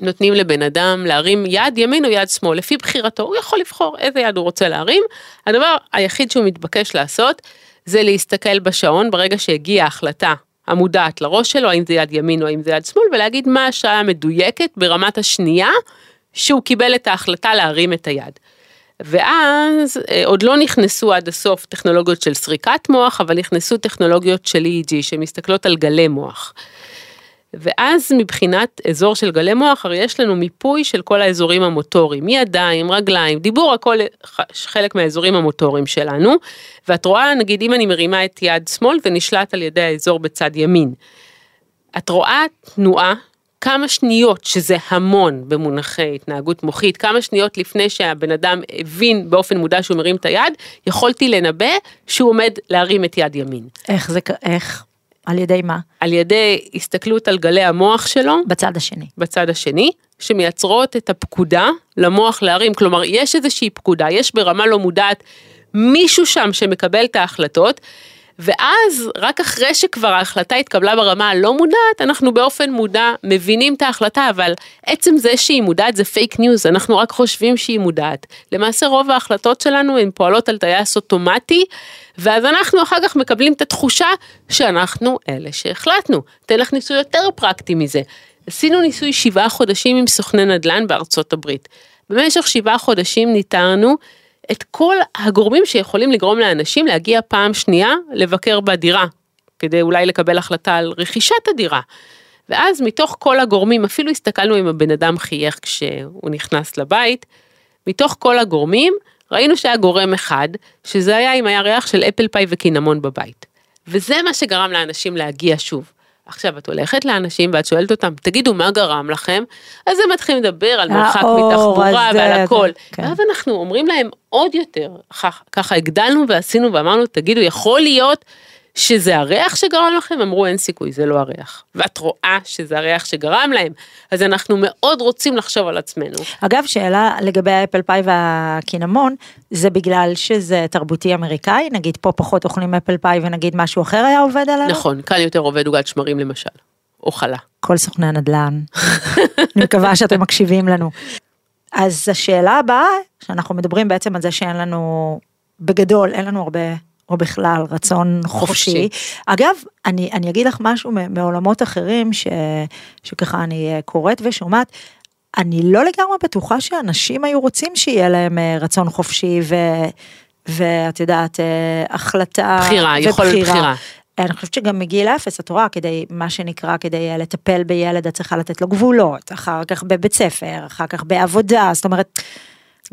נותנים 0.00 0.34
לבן 0.34 0.62
אדם 0.62 1.06
להרים 1.06 1.44
יד 1.46 1.78
ימין 1.78 2.04
או 2.04 2.10
יד 2.10 2.28
שמאל, 2.28 2.58
לפי 2.58 2.76
בחירתו, 2.76 3.22
הוא 3.22 3.36
יכול 3.36 3.58
לבחור 3.58 3.96
איזה 3.98 4.20
יד 4.20 4.36
הוא 4.36 4.44
רוצה 4.44 4.68
להרים. 4.68 5.02
הדבר 5.46 5.76
היחיד 5.92 6.30
שהוא 6.30 6.44
מתבקש 6.44 6.94
לעשות, 6.94 7.42
זה 7.84 8.02
להסתכל 8.02 8.58
בשעון 8.58 9.10
ברגע 9.10 9.38
שהגיעה 9.38 9.84
ההחלטה 9.84 10.34
המודעת 10.66 11.20
לראש 11.20 11.52
שלו, 11.52 11.70
האם 11.70 11.84
זה 11.88 11.94
יד 11.94 12.12
ימין 12.12 12.42
או 12.42 12.46
האם 12.46 12.62
זה 12.62 12.70
יד 12.70 12.84
שמאל, 12.84 13.04
ולהגיד 13.12 13.48
מה 13.48 13.66
השעה 13.66 14.00
המדויקת 14.00 14.70
ברמת 14.76 15.18
השנייה 15.18 15.70
שהוא 16.32 16.62
קיבל 16.62 16.94
את 16.94 17.06
ההחלטה 17.06 17.54
להרים 17.54 17.92
את 17.92 18.06
היד. 18.06 18.38
ואז 19.00 20.00
אה, 20.10 20.22
עוד 20.26 20.42
לא 20.42 20.56
נכנסו 20.56 21.12
עד 21.12 21.28
הסוף 21.28 21.66
טכנולוגיות 21.66 22.22
של 22.22 22.34
סריקת 22.34 22.88
מוח, 22.88 23.20
אבל 23.20 23.38
נכנסו 23.38 23.76
טכנולוגיות 23.76 24.46
של 24.46 24.64
EEG 24.64 25.02
שמסתכלות 25.02 25.66
על 25.66 25.76
גלי 25.76 26.08
מוח. 26.08 26.54
ואז 27.56 28.12
מבחינת 28.18 28.80
אזור 28.88 29.14
של 29.14 29.30
גלי 29.30 29.54
מוח, 29.54 29.86
הרי 29.86 29.96
יש 29.96 30.20
לנו 30.20 30.36
מיפוי 30.36 30.84
של 30.84 31.02
כל 31.02 31.22
האזורים 31.22 31.62
המוטוריים, 31.62 32.28
ידיים, 32.28 32.92
רגליים, 32.92 33.38
דיבור, 33.38 33.72
הכל 33.72 33.96
חלק 34.52 34.94
מהאזורים 34.94 35.34
המוטוריים 35.34 35.86
שלנו. 35.86 36.34
ואת 36.88 37.04
רואה, 37.04 37.34
נגיד 37.34 37.62
אם 37.62 37.74
אני 37.74 37.86
מרימה 37.86 38.24
את 38.24 38.38
יד 38.42 38.68
שמאל, 38.68 38.98
זה 39.04 39.10
נשלט 39.10 39.54
על 39.54 39.62
ידי 39.62 39.80
האזור 39.80 40.18
בצד 40.18 40.56
ימין. 40.56 40.94
את 41.98 42.08
רואה 42.08 42.44
תנועה 42.74 43.14
כמה 43.60 43.88
שניות, 43.88 44.44
שזה 44.44 44.76
המון 44.88 45.44
במונחי 45.48 46.14
התנהגות 46.14 46.62
מוחית, 46.62 46.96
כמה 46.96 47.22
שניות 47.22 47.58
לפני 47.58 47.90
שהבן 47.90 48.30
אדם 48.30 48.60
הבין 48.72 49.30
באופן 49.30 49.56
מודע 49.56 49.82
שהוא 49.82 49.96
מרים 49.96 50.16
את 50.16 50.24
היד, 50.24 50.52
יכולתי 50.86 51.28
לנבא 51.28 51.70
שהוא 52.06 52.30
עומד 52.30 52.52
להרים 52.70 53.04
את 53.04 53.18
יד 53.18 53.36
ימין. 53.36 53.68
איך 53.88 54.10
זה, 54.10 54.20
איך? 54.42 54.84
על 55.26 55.38
ידי 55.38 55.62
מה? 55.62 55.78
על 56.00 56.12
ידי 56.12 56.60
הסתכלות 56.74 57.28
על 57.28 57.38
גלי 57.38 57.62
המוח 57.62 58.06
שלו. 58.06 58.36
בצד 58.46 58.76
השני. 58.76 59.06
בצד 59.18 59.50
השני, 59.50 59.90
שמייצרות 60.18 60.96
את 60.96 61.10
הפקודה 61.10 61.68
למוח 61.96 62.42
להרים, 62.42 62.74
כלומר 62.74 63.04
יש 63.04 63.34
איזושהי 63.34 63.70
פקודה, 63.70 64.06
יש 64.10 64.34
ברמה 64.34 64.66
לא 64.66 64.78
מודעת 64.78 65.22
מישהו 65.74 66.26
שם 66.26 66.52
שמקבל 66.52 67.04
את 67.04 67.16
ההחלטות. 67.16 67.80
ואז 68.38 69.10
רק 69.16 69.40
אחרי 69.40 69.74
שכבר 69.74 70.08
ההחלטה 70.08 70.56
התקבלה 70.56 70.96
ברמה 70.96 71.30
הלא 71.30 71.54
מודעת, 71.56 72.00
אנחנו 72.00 72.34
באופן 72.34 72.70
מודע 72.70 73.12
מבינים 73.24 73.74
את 73.74 73.82
ההחלטה, 73.82 74.30
אבל 74.30 74.52
עצם 74.86 75.16
זה 75.16 75.36
שהיא 75.36 75.62
מודעת 75.62 75.96
זה 75.96 76.04
פייק 76.04 76.38
ניוז, 76.38 76.66
אנחנו 76.66 76.98
רק 76.98 77.10
חושבים 77.10 77.56
שהיא 77.56 77.78
מודעת. 77.78 78.26
למעשה 78.52 78.86
רוב 78.86 79.10
ההחלטות 79.10 79.60
שלנו 79.60 79.98
הן 79.98 80.10
פועלות 80.14 80.48
על 80.48 80.58
טייס 80.58 80.96
אוטומטי, 80.96 81.64
ואז 82.18 82.44
אנחנו 82.44 82.82
אחר 82.82 82.96
כך 83.02 83.16
מקבלים 83.16 83.52
את 83.52 83.62
התחושה 83.62 84.08
שאנחנו 84.48 85.18
אלה 85.28 85.52
שהחלטנו. 85.52 86.22
אתן 86.46 86.58
לך 86.58 86.72
ניסוי 86.72 86.96
יותר 86.96 87.28
פרקטי 87.34 87.74
מזה. 87.74 88.02
עשינו 88.46 88.80
ניסוי 88.80 89.12
שבעה 89.12 89.48
חודשים 89.48 89.96
עם 89.96 90.06
סוכני 90.06 90.44
נדל"ן 90.44 90.86
בארצות 90.86 91.32
הברית. 91.32 91.68
במשך 92.10 92.48
שבעה 92.48 92.78
חודשים 92.78 93.32
ניתרנו 93.32 93.96
את 94.52 94.64
כל 94.70 94.96
הגורמים 95.14 95.66
שיכולים 95.66 96.12
לגרום 96.12 96.38
לאנשים 96.38 96.86
להגיע 96.86 97.20
פעם 97.28 97.54
שנייה 97.54 97.94
לבקר 98.12 98.60
בדירה, 98.60 99.06
כדי 99.58 99.82
אולי 99.82 100.06
לקבל 100.06 100.38
החלטה 100.38 100.76
על 100.76 100.92
רכישת 100.98 101.48
הדירה. 101.48 101.80
ואז 102.48 102.80
מתוך 102.80 103.16
כל 103.18 103.40
הגורמים, 103.40 103.84
אפילו 103.84 104.10
הסתכלנו 104.10 104.58
אם 104.58 104.66
הבן 104.66 104.90
אדם 104.90 105.18
חייך 105.18 105.58
כשהוא 105.62 106.30
נכנס 106.30 106.76
לבית, 106.76 107.26
מתוך 107.86 108.16
כל 108.18 108.38
הגורמים, 108.38 108.94
ראינו 109.32 109.56
שהיה 109.56 109.76
גורם 109.76 110.14
אחד, 110.14 110.48
שזה 110.84 111.16
היה 111.16 111.34
אם 111.34 111.46
היה 111.46 111.60
ריח 111.60 111.86
של 111.86 112.02
אפל 112.02 112.28
פאי 112.28 112.46
וקינמון 112.48 113.02
בבית. 113.02 113.46
וזה 113.88 114.16
מה 114.24 114.34
שגרם 114.34 114.72
לאנשים 114.72 115.16
להגיע 115.16 115.56
שוב. 115.58 115.92
עכשיו 116.26 116.58
את 116.58 116.66
הולכת 116.68 117.04
לאנשים 117.04 117.50
ואת 117.52 117.66
שואלת 117.66 117.90
אותם, 117.90 118.14
תגידו 118.22 118.54
מה 118.54 118.70
גרם 118.70 119.10
לכם? 119.10 119.44
אז 119.86 119.98
הם 120.04 120.12
מתחילים 120.12 120.42
לדבר 120.42 120.66
על 120.66 120.88
מרחק 120.88 121.22
מתחבורה 121.22 122.10
ועל 122.14 122.32
הכל. 122.32 122.68
כן. 122.92 123.02
ואז 123.02 123.20
אנחנו 123.28 123.52
אומרים 123.52 123.86
להם 123.86 124.10
עוד 124.28 124.54
יותר, 124.54 124.90
ככה 125.52 125.74
הגדלנו 125.74 126.24
ועשינו 126.28 126.72
ואמרנו, 126.72 127.06
תגידו, 127.06 127.40
יכול 127.40 127.80
להיות 127.80 128.24
שזה 128.76 129.16
הריח 129.16 129.56
שגרם 129.56 129.92
לכם? 129.98 130.20
אמרו 130.22 130.46
אין 130.46 130.56
סיכוי, 130.56 130.92
זה 130.92 131.06
לא 131.06 131.18
הריח. 131.18 131.64
ואת 131.74 131.98
רואה 131.98 132.38
שזה 132.44 132.78
הריח 132.78 133.04
שגרם 133.04 133.50
להם, 133.54 133.72
אז 134.10 134.22
אנחנו 134.22 134.56
מאוד 134.60 135.00
רוצים 135.00 135.36
לחשוב 135.36 135.68
על 135.68 135.76
עצמנו. 135.76 136.16
אגב, 136.40 136.62
שאלה 136.66 137.16
לגבי 137.20 137.50
האפל 137.50 137.82
פאי 137.82 138.00
והקינמון, 138.04 139.14
זה 139.50 139.70
בגלל 139.70 140.12
שזה 140.14 140.66
תרבותי 140.70 141.14
אמריקאי? 141.14 141.68
נגיד 141.72 141.96
פה 142.00 142.12
פחות 142.12 142.44
אוכלים 142.44 142.74
אפל 142.74 142.96
פאי 142.96 143.20
ונגיד 143.22 143.56
משהו 143.56 143.82
אחר 143.82 144.04
היה 144.04 144.20
עובד 144.20 144.44
עלינו? 144.48 144.70
נכון, 144.70 145.02
כאן 145.02 145.20
יותר 145.20 145.38
עובד 145.38 145.66
עוגת 145.66 145.86
שמרים 145.86 146.18
למשל, 146.18 146.48
או 147.02 147.12
חלה. 147.12 147.38
כל 147.60 147.76
סוכני 147.76 148.06
הנדל"ן, 148.06 148.60
אני 149.38 149.64
מקווה 149.64 149.96
שאתם 149.96 150.20
מקשיבים 150.20 150.68
לנו. 150.68 150.90
אז 151.72 152.08
השאלה 152.08 152.58
הבאה, 152.58 152.86
שאנחנו 153.26 153.54
מדברים 153.54 153.88
בעצם 153.88 154.16
על 154.16 154.22
זה 154.22 154.30
שאין 154.30 154.56
לנו, 154.56 155.20
בגדול, 155.60 156.12
אין 156.12 156.24
לנו 156.24 156.42
הרבה 156.42 156.60
או 157.08 157.16
בכלל 157.16 157.62
רצון 157.70 158.20
חופשי. 158.26 158.70
חופשי. 158.70 158.88
אגב, 159.26 159.54
אני, 159.86 160.10
אני 160.12 160.30
אגיד 160.30 160.46
לך 160.46 160.56
משהו 160.60 160.92
מעולמות 161.10 161.62
אחרים 161.62 162.12
ש, 162.12 162.26
שככה 163.02 163.44
אני 163.44 163.74
אה, 163.74 163.82
קוראת 163.82 164.22
ושומעת. 164.24 164.72
אני 165.36 165.60
לא 165.64 165.84
לגמרי 165.84 166.16
בטוחה 166.24 166.60
שאנשים 166.60 167.24
היו 167.24 167.40
רוצים 167.40 167.76
שיהיה 167.76 168.08
להם 168.08 168.38
אה, 168.38 168.56
רצון 168.60 168.90
חופשי 168.90 169.40
ו, 169.42 169.54
ואת 170.48 171.00
יודעת, 171.00 171.40
אה, 171.40 171.84
החלטה 171.90 172.58
בחירה, 172.60 173.00
יכולת 173.00 173.42
בחירה. 173.42 173.74
אני 174.18 174.32
חושבת 174.32 174.54
שגם 174.54 174.78
מגיל 174.78 175.08
אפס, 175.08 175.40
את 175.40 175.48
רואה, 175.48 175.68
כדי, 175.68 176.06
מה 176.10 176.30
שנקרא, 176.30 176.76
כדי 176.76 177.18
לטפל 177.18 177.64
בילד, 177.64 178.06
את 178.06 178.14
צריכה 178.14 178.36
לתת 178.36 178.60
לו 178.60 178.68
גבולות, 178.68 179.32
אחר 179.32 179.64
כך 179.64 179.82
בבית 179.82 180.12
ספר, 180.12 180.66
אחר 180.66 180.86
כך 180.86 181.04
בעבודה, 181.04 181.70
זאת 181.74 181.84
אומרת, 181.84 182.20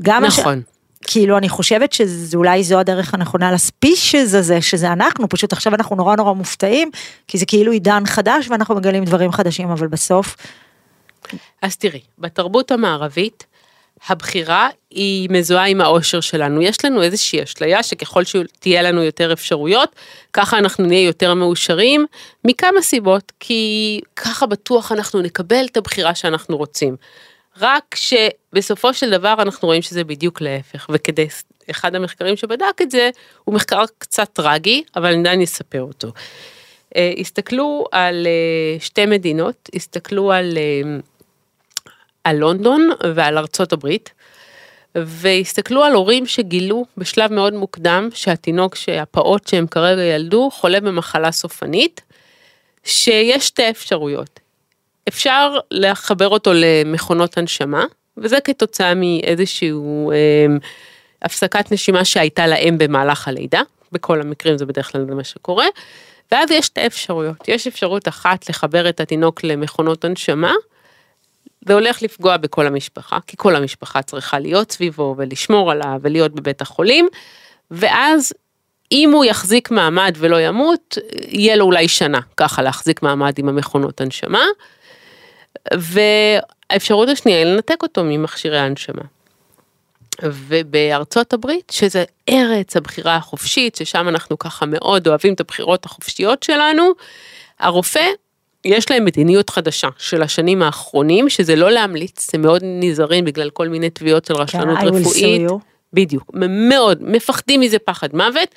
גם... 0.02 0.26
נכון. 0.26 0.60
הש... 0.60 0.73
כאילו 1.08 1.38
אני 1.38 1.50
חושבת 1.50 1.94
שאולי 1.94 2.64
זו 2.64 2.80
הדרך 2.80 3.14
הנכונה 3.14 3.52
לספישז 3.52 4.36
הזה 4.36 4.62
שזה 4.62 4.92
אנחנו 4.92 5.30
פשוט 5.30 5.54
עכשיו 5.54 5.76
אנחנו 5.76 5.96
נורא 5.96 6.16
נורא 6.16 6.34
מופתעים 6.34 6.90
כי 7.28 7.38
זה 7.38 7.46
כאילו 7.46 7.72
עידן 7.72 8.04
חדש 8.06 8.48
ואנחנו 8.50 8.76
מגלים 8.76 9.06
דברים 9.06 9.32
חדשים 9.32 9.70
אבל 9.70 9.88
בסוף. 9.88 10.36
אז 11.62 11.76
תראי 11.78 12.02
בתרבות 12.20 12.72
המערבית 12.72 13.46
הבחירה 14.10 14.70
היא 14.90 15.30
מזוהה 15.32 15.66
עם 15.66 15.82
האושר 15.82 16.20
שלנו 16.22 16.62
יש 16.62 16.86
לנו 16.86 17.04
איזושהי 17.04 17.44
אשליה 17.44 17.84
שככל 17.84 18.24
שתהיה 18.24 18.82
לנו 18.82 19.04
יותר 19.04 19.34
אפשרויות 19.34 19.96
ככה 20.34 20.58
אנחנו 20.58 20.86
נהיה 20.86 21.06
יותר 21.06 21.34
מאושרים 21.34 22.06
מכמה 22.46 22.82
סיבות 22.82 23.32
כי 23.40 24.02
ככה 24.16 24.46
בטוח 24.46 24.92
אנחנו 24.92 25.22
נקבל 25.22 25.66
את 25.72 25.78
הבחירה 25.78 26.16
שאנחנו 26.16 26.58
רוצים. 26.58 26.96
רק 27.62 27.96
שבסופו 27.96 28.94
של 28.94 29.10
דבר 29.12 29.36
אנחנו 29.40 29.68
רואים 29.68 29.82
שזה 29.82 30.04
בדיוק 30.04 30.42
להפך, 30.42 30.88
וכדי, 30.90 31.28
אחד 31.72 31.96
המחקרים 31.96 32.38
שבדק 32.38 32.82
את 32.82 32.92
זה, 32.92 33.10
הוא 33.44 33.56
מחקר 33.56 33.84
קצת 33.98 34.30
טרגי, 34.34 34.84
אבל 34.96 35.20
עדיין 35.20 35.42
אספר 35.42 35.82
אותו. 35.82 36.12
אה, 36.96 37.14
הסתכלו 37.20 37.86
על 37.92 38.28
אה, 38.28 38.80
שתי 38.80 39.06
מדינות, 39.06 39.70
הסתכלו 39.76 40.32
על, 40.32 40.58
אה, 40.58 40.98
על 42.24 42.36
לונדון 42.36 42.90
ועל 43.16 43.38
ארצות 43.38 43.74
הברית, 43.74 44.14
והסתכלו 44.96 45.84
על 45.84 45.94
הורים 45.94 46.26
שגילו 46.26 46.86
בשלב 46.98 47.34
מאוד 47.34 47.54
מוקדם 47.54 48.10
שהתינוק, 48.14 48.76
שהפעוט 48.76 49.48
שהם 49.48 49.68
כרגע 49.68 50.02
ילדו, 50.02 50.50
חולה 50.52 50.80
במחלה 50.80 51.32
סופנית, 51.32 52.02
שיש 52.84 53.48
שתי 53.48 53.70
אפשרויות. 53.70 54.40
אפשר 55.08 55.58
לחבר 55.72 56.28
אותו 56.28 56.52
למכונות 56.54 57.38
הנשמה, 57.38 57.86
וזה 58.18 58.40
כתוצאה 58.40 58.94
מאיזשהו 58.96 60.12
אה, 60.12 60.46
הפסקת 61.22 61.72
נשימה 61.72 62.06
שהייתה 62.06 62.48
לאם 62.48 62.78
במהלך 62.78 63.28
הלידה, 63.28 63.62
בכל 63.92 64.22
המקרים 64.22 64.58
זה 64.58 64.66
בדרך 64.66 64.92
כלל 64.92 65.06
מה 65.06 65.24
שקורה, 65.24 65.66
ואז 66.32 66.52
יש 66.52 66.66
שתי 66.66 66.86
אפשרויות, 66.86 67.48
יש 67.48 67.68
אפשרות 67.68 68.08
אחת 68.08 68.50
לחבר 68.50 68.90
את 68.90 69.00
התינוק 69.00 69.44
למכונות 69.44 70.06
הנשמה, 70.06 70.54
זה 71.68 71.74
הולך 71.74 72.02
לפגוע 72.02 72.38
בכל 72.38 72.68
המשפחה, 72.68 73.18
כי 73.28 73.38
כל 73.38 73.56
המשפחה 73.56 74.02
צריכה 74.02 74.40
להיות 74.40 74.72
סביבו 74.72 75.16
ולשמור 75.18 75.72
עליו 75.72 76.00
ולהיות 76.02 76.32
בבית 76.32 76.62
החולים, 76.62 77.08
ואז 77.72 78.34
אם 78.92 79.12
הוא 79.14 79.26
יחזיק 79.26 79.72
מעמד 79.72 80.16
ולא 80.18 80.42
ימות, 80.42 80.98
יהיה 81.28 81.56
לו 81.56 81.66
אולי 81.66 81.88
שנה 81.88 82.20
ככה 82.38 82.62
להחזיק 82.62 83.02
מעמד 83.02 83.40
עם 83.40 83.50
המכונות 83.50 84.02
הנשמה. 84.02 84.44
והאפשרות 85.74 87.10
השנייה 87.10 87.38
היא 87.38 87.46
לנתק 87.46 87.84
אותו 87.84 88.04
ממכשירי 88.04 88.60
ההנשמה. 88.60 89.02
ובארצות 90.24 91.34
הברית, 91.34 91.72
שזה 91.76 92.04
ארץ 92.30 92.78
הבחירה 92.78 93.16
החופשית, 93.16 93.76
ששם 93.76 94.10
אנחנו 94.10 94.40
ככה 94.40 94.66
מאוד 94.66 95.08
אוהבים 95.08 95.34
את 95.34 95.40
הבחירות 95.40 95.86
החופשיות 95.86 96.44
שלנו, 96.44 96.92
הרופא, 97.60 98.06
יש 98.66 98.92
להם 98.92 99.06
מדיניות 99.06 99.50
חדשה 99.50 99.88
של 99.98 100.22
השנים 100.22 100.62
האחרונים, 100.62 101.30
שזה 101.30 101.56
לא 101.56 101.72
להמליץ, 101.72 102.32
זה 102.32 102.38
מאוד 102.38 102.62
נזהרים 102.64 103.26
בגלל 103.26 103.50
כל 103.50 103.68
מיני 103.68 103.90
תביעות 103.90 104.26
של 104.26 104.34
רשלנות 104.34 104.80
כן, 104.80 104.86
רפואית. 104.86 105.42
בדיוק, 105.94 106.32
מאוד, 106.70 106.98
מפחדים 107.02 107.60
מזה 107.60 107.80
פחד 107.80 108.16
מוות. 108.16 108.56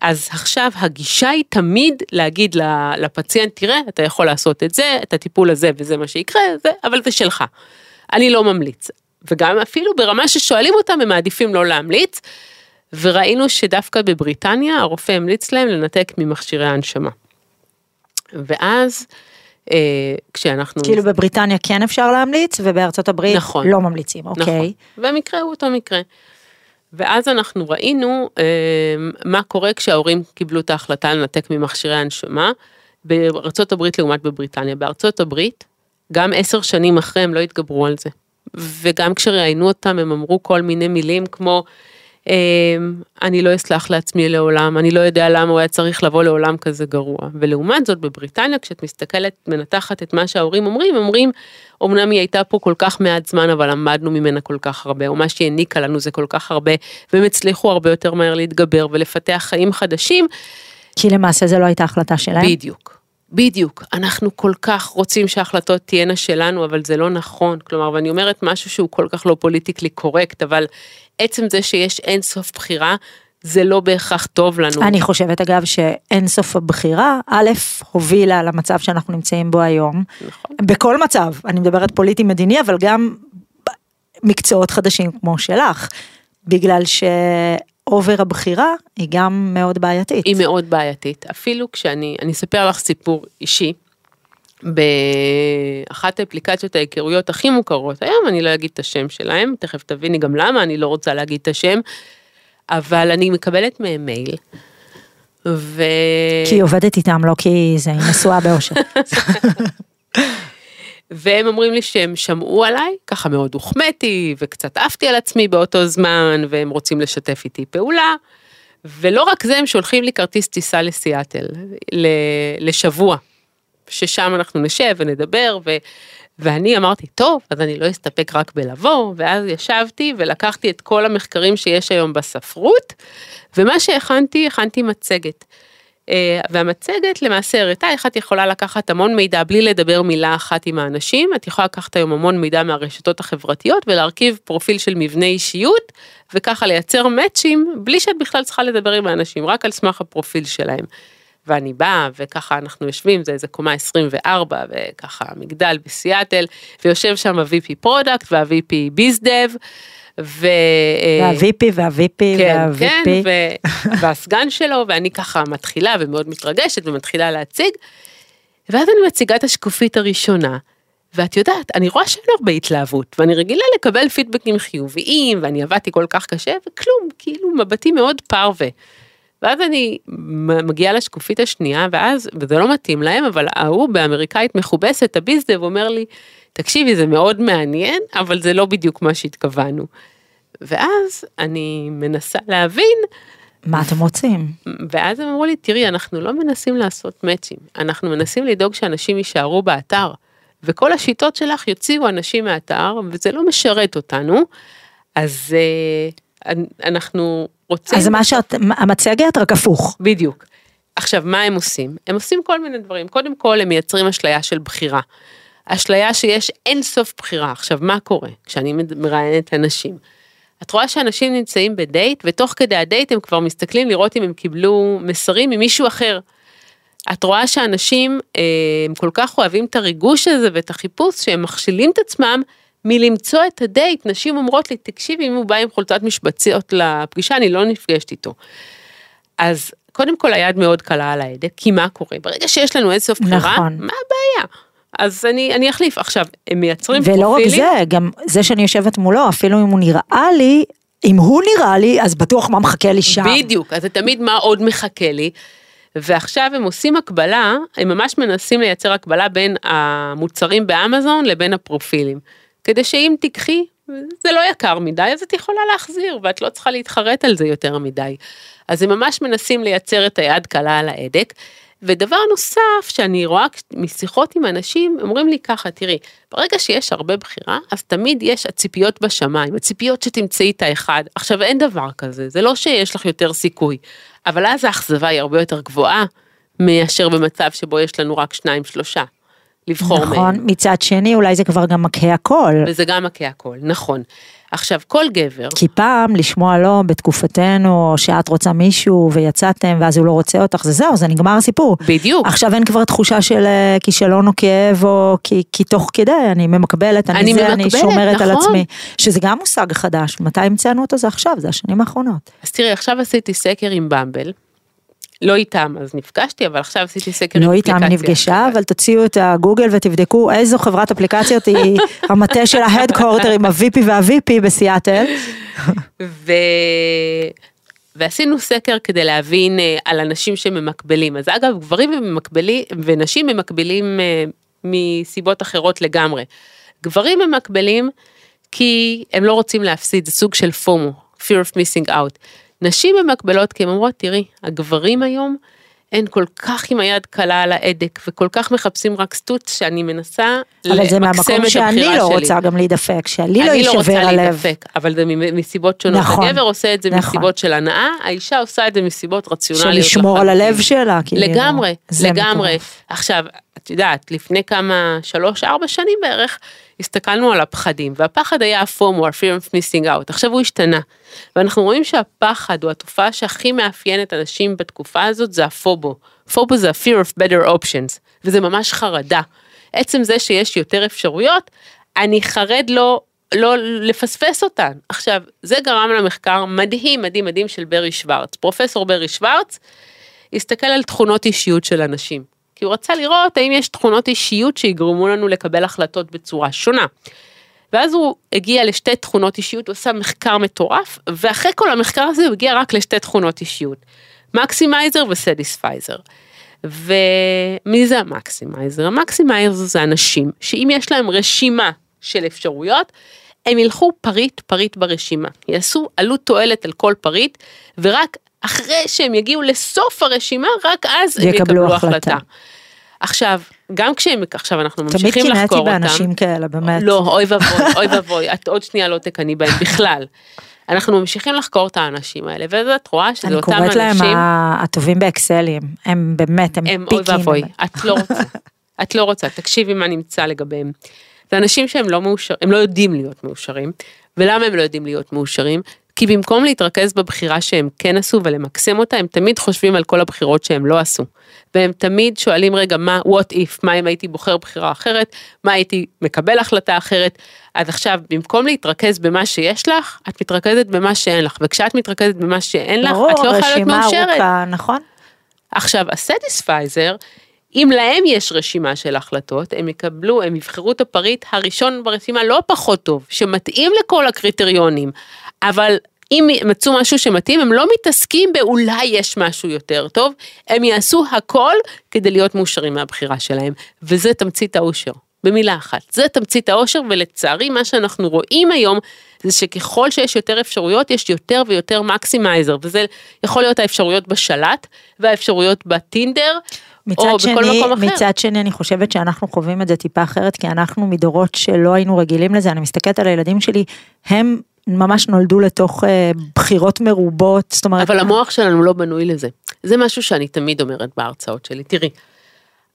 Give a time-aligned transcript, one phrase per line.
[0.00, 2.56] אז עכשיו הגישה היא תמיד להגיד
[2.98, 7.02] לפציינט, תראה, אתה יכול לעשות את זה, את הטיפול הזה וזה מה שיקרה, זה, אבל
[7.02, 7.44] זה שלך.
[8.12, 8.88] אני לא ממליץ.
[9.30, 12.20] וגם אפילו ברמה ששואלים אותם, הם מעדיפים לא להמליץ.
[12.92, 17.10] וראינו שדווקא בבריטניה הרופא המליץ להם לנתק ממכשירי ההנשמה.
[18.32, 19.06] ואז
[19.72, 20.82] אה, כשאנחנו...
[20.82, 24.44] כאילו בבריטניה כן אפשר להמליץ ובארצות הברית נכון, לא ממליצים, אוקיי.
[24.44, 26.00] נכון, והמקרה הוא אותו מקרה.
[26.92, 28.44] ואז אנחנו ראינו אה,
[29.24, 32.52] מה קורה כשההורים קיבלו את ההחלטה לנתק ממכשירי הנשמה.
[33.04, 34.76] בארצות הברית לעומת בבריטניה.
[34.76, 35.64] בארצות הברית,
[36.12, 38.10] גם עשר שנים אחרי הם לא התגברו על זה.
[38.56, 41.64] וגם כשראיינו אותם הם אמרו כל מיני מילים כמו,
[43.22, 46.86] אני לא אסלח לעצמי לעולם, אני לא יודע למה הוא היה צריך לבוא לעולם כזה
[46.86, 47.18] גרוע.
[47.34, 51.30] ולעומת זאת בבריטניה, כשאת מסתכלת, מנתחת את מה שההורים אומרים, אומרים,
[51.84, 55.16] אמנם היא הייתה פה כל כך מעט זמן, אבל למדנו ממנה כל כך הרבה, או
[55.16, 56.72] מה שהיא העניקה לנו זה כל כך הרבה,
[57.12, 60.26] והם הצליחו הרבה יותר מהר להתגבר ולפתח חיים חדשים.
[60.96, 62.46] כי למעשה זה לא הייתה החלטה שלהם.
[62.46, 62.98] בדיוק.
[63.32, 67.58] בדיוק, אנחנו כל כך רוצים שההחלטות תהיינה שלנו, אבל זה לא נכון.
[67.58, 70.66] כלומר, ואני אומרת משהו שהוא כל כך לא politically correct, אבל
[71.18, 72.96] עצם זה שיש אין סוף בחירה,
[73.42, 74.82] זה לא בהכרח טוב לנו.
[74.82, 77.50] אני חושבת אגב שאין סוף הבחירה, א',
[77.92, 80.04] הובילה למצב שאנחנו נמצאים בו היום.
[80.26, 80.56] נכון.
[80.62, 83.14] בכל מצב, אני מדברת פוליטי מדיני, אבל גם
[84.22, 85.88] מקצועות חדשים כמו שלך.
[86.46, 90.26] בגלל ש over הבחירה היא גם מאוד בעייתית.
[90.26, 93.72] היא מאוד בעייתית, אפילו כשאני, אני אספר לך סיפור אישי.
[94.62, 100.36] באחת האפליקציות ההיכרויות הכי מוכרות היום, אני לא אגיד את השם שלהם, תכף תביני גם
[100.36, 101.80] למה אני לא רוצה להגיד את השם,
[102.70, 104.36] אבל אני מקבלת מהם מייל.
[105.46, 105.82] ו...
[106.48, 108.74] כי היא עובדת איתם, לא כי זה, היא נשואה באושר.
[111.10, 116.42] והם אומרים לי שהם שמעו עליי, ככה מאוד הוחמאתי וקצת עפתי על עצמי באותו זמן,
[116.48, 118.14] והם רוצים לשתף איתי פעולה.
[118.84, 121.46] ולא רק זה, הם שולחים לי כרטיס טיסה לסיאטל,
[122.60, 123.16] לשבוע.
[123.90, 125.76] ששם אנחנו נשב ונדבר, ו,
[126.38, 131.56] ואני אמרתי, טוב, אז אני לא אסתפק רק בלבוא, ואז ישבתי ולקחתי את כל המחקרים
[131.56, 132.92] שיש היום בספרות,
[133.56, 135.44] ומה שהכנתי, הכנתי מצגת.
[136.08, 140.78] אה, והמצגת למעשה הראתה איך את יכולה לקחת המון מידע בלי לדבר מילה אחת עם
[140.78, 145.92] האנשים, את יכולה לקחת היום המון מידע מהרשתות החברתיות ולהרכיב פרופיל של מבנה אישיות,
[146.34, 150.84] וככה לייצר מאצ'ים בלי שאת בכלל צריכה לדבר עם האנשים, רק על סמך הפרופיל שלהם.
[151.48, 156.44] ואני באה וככה אנחנו יושבים זה איזה קומה 24 וככה מגדל בסיאטל
[156.84, 159.48] ויושב שם ה-VP product וה-VP biz dev.
[160.20, 160.46] ו...
[161.22, 163.04] וה-VP וה-VP כן, וה-VP.
[163.04, 163.30] כן, ו...
[164.00, 167.70] והסגן שלו ואני ככה מתחילה ומאוד מתרגשת ומתחילה להציג.
[168.68, 170.58] ואז אני מציגה את השקופית הראשונה.
[171.14, 176.06] ואת יודעת, אני רואה שאין הרבה התלהבות, ואני רגילה לקבל פידבקים חיוביים, ואני עבדתי כל
[176.10, 178.68] כך קשה, וכלום, כאילו מבטי מאוד פרווה.
[179.42, 179.98] ואז אני
[180.64, 186.04] מגיעה לשקופית השנייה, ואז, וזה לא מתאים להם, אבל ההוא באמריקאית מכובסת, הביזדב, אומר לי,
[186.52, 189.86] תקשיבי, זה מאוד מעניין, אבל זה לא בדיוק מה שהתכוונו.
[190.60, 192.98] ואז אני מנסה להבין.
[193.66, 194.46] מה אתם רוצים?
[194.90, 199.62] ואז הם אמרו לי, תראי, אנחנו לא מנסים לעשות מאצ'ים, אנחנו מנסים לדאוג שאנשים יישארו
[199.62, 200.12] באתר,
[200.62, 204.42] וכל השיטות שלך יוציאו אנשים מהאתר, וזה לא משרת אותנו,
[205.14, 206.20] אז uh,
[206.84, 207.98] אנחנו רוצים...
[207.98, 209.96] אז מה שאת, המצגת רק הפוך.
[210.00, 210.44] בדיוק.
[210.96, 211.96] עכשיו, מה הם עושים?
[212.06, 213.08] הם עושים כל מיני דברים.
[213.08, 215.00] קודם כל, הם מייצרים אשליה של בחירה.
[215.64, 217.52] אשליה שיש אין סוף בחירה.
[217.52, 219.98] עכשיו, מה קורה כשאני מראיינת אנשים?
[220.62, 224.98] את רואה שאנשים נמצאים בדייט, ותוך כדי הדייט הם כבר מסתכלים לראות אם הם קיבלו
[225.02, 226.18] מסרים ממישהו אחר.
[227.12, 228.42] את רואה שאנשים אה,
[228.88, 232.42] הם כל כך אוהבים את הריגוש הזה ואת החיפוש, שהם מכשילים את עצמם
[232.84, 237.48] מלמצוא את הדייט, נשים אומרות לי, תקשיבי, אם הוא בא עם חולצת משבציות לפגישה, אני
[237.48, 238.34] לא נפגשת איתו.
[239.38, 242.18] אז קודם כל היד מאוד קלה על ההדק, כי מה קורה?
[242.22, 243.76] ברגע שיש לנו אינסוף בחירה, נכון.
[243.78, 244.46] מה הבעיה?
[244.98, 245.98] אז אני, אני אחליף.
[245.98, 247.60] עכשיו, הם מייצרים ולא פרופילים.
[247.60, 250.64] ולא רק זה, גם זה שאני יושבת מולו, אפילו אם הוא נראה לי,
[251.04, 253.24] אם הוא נראה לי, אז בטוח מה מחכה לי שם.
[253.38, 255.30] בדיוק, אז זה תמיד מה עוד מחכה לי.
[255.96, 262.20] ועכשיו הם עושים הקבלה, הם ממש מנסים לייצר הקבלה בין המוצרים באמזון לבין הפרופילים.
[262.68, 263.64] כדי שאם תיקחי,
[264.22, 267.78] זה לא יקר מדי, אז את יכולה להחזיר, ואת לא צריכה להתחרט על זה יותר
[267.78, 268.16] מדי.
[268.68, 271.34] אז הם ממש מנסים לייצר את היד קלה על ההדק.
[271.82, 275.98] ודבר נוסף שאני רואה משיחות עם אנשים, אומרים לי ככה, תראי,
[276.32, 281.04] ברגע שיש הרבה בחירה, אז תמיד יש הציפיות בשמיים, הציפיות שתמצאי את האחד.
[281.14, 283.78] עכשיו אין דבר כזה, זה לא שיש לך יותר סיכוי,
[284.26, 286.04] אבל אז האכזבה היא הרבה יותר גבוהה
[286.60, 289.04] מאשר במצב שבו יש לנו רק שניים שלושה.
[289.68, 290.34] לבחור נכון, מהם.
[290.34, 292.54] נכון, מצד שני אולי זה כבר גם מכה הכל.
[292.66, 294.02] וזה גם מכה הכל, נכון.
[294.50, 295.48] עכשיו, כל גבר...
[295.54, 300.72] כי פעם לשמוע לא בתקופתנו, שאת רוצה מישהו ויצאתם ואז הוא לא רוצה אותך, זה
[300.72, 301.76] זהו, זה נגמר הסיפור.
[301.88, 302.26] בדיוק.
[302.26, 306.46] עכשיו אין כבר תחושה של אה, כישלון או כאב, או כי, כי תוך כדי אני
[306.46, 308.28] ממקבלת, אני, אני זה, ממקבלת, אני שומרת נכון.
[308.28, 308.64] על עצמי.
[308.98, 310.98] שזה גם מושג חדש, מתי המצאנו אותו?
[310.98, 312.30] זה עכשיו, זה השנים האחרונות.
[312.42, 314.32] אז תראי, עכשיו עשיתי סקר עם במבל.
[315.22, 319.68] לא איתם, אז נפגשתי, אבל עכשיו עשיתי סקר לא איתם נפגשה, אבל תוציאו את הגוגל
[319.70, 321.78] ותבדקו איזו חברת אפליקציות היא
[322.10, 325.04] המטה של ההדקורטר עם ה-VP וה-VP בסיאטל.
[326.02, 326.32] ו...
[327.96, 331.16] ועשינו סקר כדי להבין אה, על אנשים שממקבלים.
[331.16, 334.24] אז אגב, גברים ומקבלים, ונשים ממקבלים אה,
[334.64, 336.24] מסיבות אחרות לגמרי.
[336.82, 337.90] גברים ממקבלים
[338.52, 342.18] כי הם לא רוצים להפסיד, זה סוג של פומו, fear of missing out.
[342.62, 345.36] נשים ממקבלות כי הן אומרות, תראי, הגברים היום,
[345.92, 350.40] הן כל כך עם היד קלה על ההדק וכל כך מחפשים רק סטוץ שאני מנסה
[350.64, 350.80] למקסם את הבחירה שלי.
[350.80, 353.88] אבל זה מהמקום שאני לא רוצה גם להידפק, שאני לא יישבר הלב.
[353.88, 356.00] אני לא רוצה להידפק, אבל זה מסיבות שונות.
[356.00, 356.98] נכון, הגבר עושה את זה נכון.
[356.98, 359.74] מסיבות של הנאה, האישה עושה את זה מסיבות רציונליות.
[359.74, 361.00] של לשמור על הלב שלה.
[361.04, 362.54] כאילו, לגמרי, לגמרי.
[362.54, 362.82] מטורף.
[362.88, 363.24] עכשיו,
[363.58, 366.38] את יודעת, לפני כמה, שלוש, ארבע שנים בערך,
[366.80, 370.80] הסתכלנו על הפחדים, והפחד היה הפומו, ה-fear of missing out, עכשיו הוא השתנה.
[371.36, 375.96] ואנחנו רואים שהפחד הוא התופעה שהכי מאפיינת אנשים בתקופה הזאת, זה הפובו.
[376.32, 379.20] פובו זה ה-fear of better options, וזה ממש חרדה.
[379.72, 381.50] עצם זה שיש יותר אפשרויות,
[381.96, 383.00] אני חרד לו
[383.34, 384.72] לא לפספס אותן.
[384.88, 388.36] עכשיו, זה גרם למחקר מדהים, מדהים, מדהים של ברי שוורץ.
[388.36, 389.58] פרופסור ברי שוורץ
[390.32, 392.37] הסתכל על תכונות אישיות של אנשים.
[392.58, 396.86] כי הוא רצה לראות האם יש תכונות אישיות שיגרמו לנו לקבל החלטות בצורה שונה.
[397.72, 402.32] ואז הוא הגיע לשתי תכונות אישיות, הוא עשה מחקר מטורף, ואחרי כל המחקר הזה הוא
[402.32, 403.78] הגיע רק לשתי תכונות אישיות,
[404.34, 405.96] maximizer ו satisficer.
[406.64, 408.86] ומי זה ה maximizer?
[408.86, 412.92] ה maximizer זה אנשים שאם יש להם רשימה של אפשרויות,
[413.46, 417.38] הם ילכו פריט פריט ברשימה, יעשו עלות תועלת על כל פריט,
[417.78, 421.96] ורק אחרי שהם יגיעו לסוף הרשימה, רק אז הם יקבלו החלטה.
[421.96, 422.16] החלטה.
[423.00, 423.40] עכשיו,
[423.74, 425.38] גם כשהם, עכשיו אנחנו ממשיכים לחקור אותם.
[425.38, 426.82] תמיד קינאתי באנשים כאלה, באמת.
[426.82, 430.06] לא, אוי ואבוי, אוי ואבוי, את עוד שנייה לא תקני בהם בכלל.
[430.68, 433.62] אנחנו ממשיכים לחקור את האנשים האלה, ואת רואה שזה אותם אנשים.
[433.62, 434.16] אני קוראת להם
[434.62, 436.98] הטובים באקסלים, הם באמת, הם, הם פיקים.
[436.98, 438.22] אוי ואבוי, את לא רוצה,
[438.82, 440.72] את לא רוצה, תקשיבי מה נמצא לגביהם.
[441.30, 443.72] זה אנשים שהם לא מאושרים, הם לא יודעים להיות מאושרים,
[444.16, 445.62] ולמה הם לא יודעים להיות מאושרים?
[445.98, 450.44] כי במקום להתרכז בבחירה שהם כן עשו ולמקסם אותה, הם תמיד חושבים על כל הבחירות
[450.44, 451.04] שהם לא עשו.
[451.54, 455.86] והם תמיד שואלים רגע מה what if, מה אם הייתי בוחר בחירה אחרת, מה הייתי
[456.02, 457.18] מקבל החלטה אחרת.
[457.54, 462.40] אז עכשיו במקום להתרכז במה שיש לך, את מתרכזת במה שאין לך, וכשאת מתרכזת במה
[462.40, 463.92] שאין לך, ברור, את לא יכולה להיות מאושרת.
[463.92, 464.78] ברור, רשימה ארוכה, נכון.
[465.50, 466.96] עכשיו ה satisficer,
[467.54, 472.42] אם להם יש רשימה של החלטות, הם יקבלו, הם יבחרו את הפריט הראשון ברשימה לא
[472.46, 474.90] פחות טוב, שמתאים לכל הקריטריונים,
[475.42, 475.76] אבל
[476.12, 480.14] אם מצאו משהו שמתאים, הם לא מתעסקים באולי יש משהו יותר טוב,
[480.48, 481.54] הם יעשו הכל
[481.90, 484.92] כדי להיות מאושרים מהבחירה שלהם, וזה תמצית האושר.
[485.24, 488.78] במילה אחת, זה תמצית האושר ולצערי מה שאנחנו רואים היום
[489.22, 492.84] זה שככל שיש יותר אפשרויות יש יותר ויותר מקסימייזר וזה
[493.24, 494.66] יכול להיות האפשרויות בשלט
[495.00, 496.38] והאפשרויות בטינדר
[496.98, 497.86] או שני, בכל מקום אחר.
[497.86, 501.96] מצד שני אני חושבת שאנחנו חווים את זה טיפה אחרת כי אנחנו מדורות שלא היינו
[501.96, 503.64] רגילים לזה אני מסתכלת על הילדים שלי
[504.06, 507.90] הם ממש נולדו לתוך אה, בחירות מרובות, זאת אומרת...
[507.90, 509.28] אבל המוח שלנו לא בנוי לזה.
[509.62, 511.64] זה משהו שאני תמיד אומרת בהרצאות שלי.
[511.64, 511.90] תראי,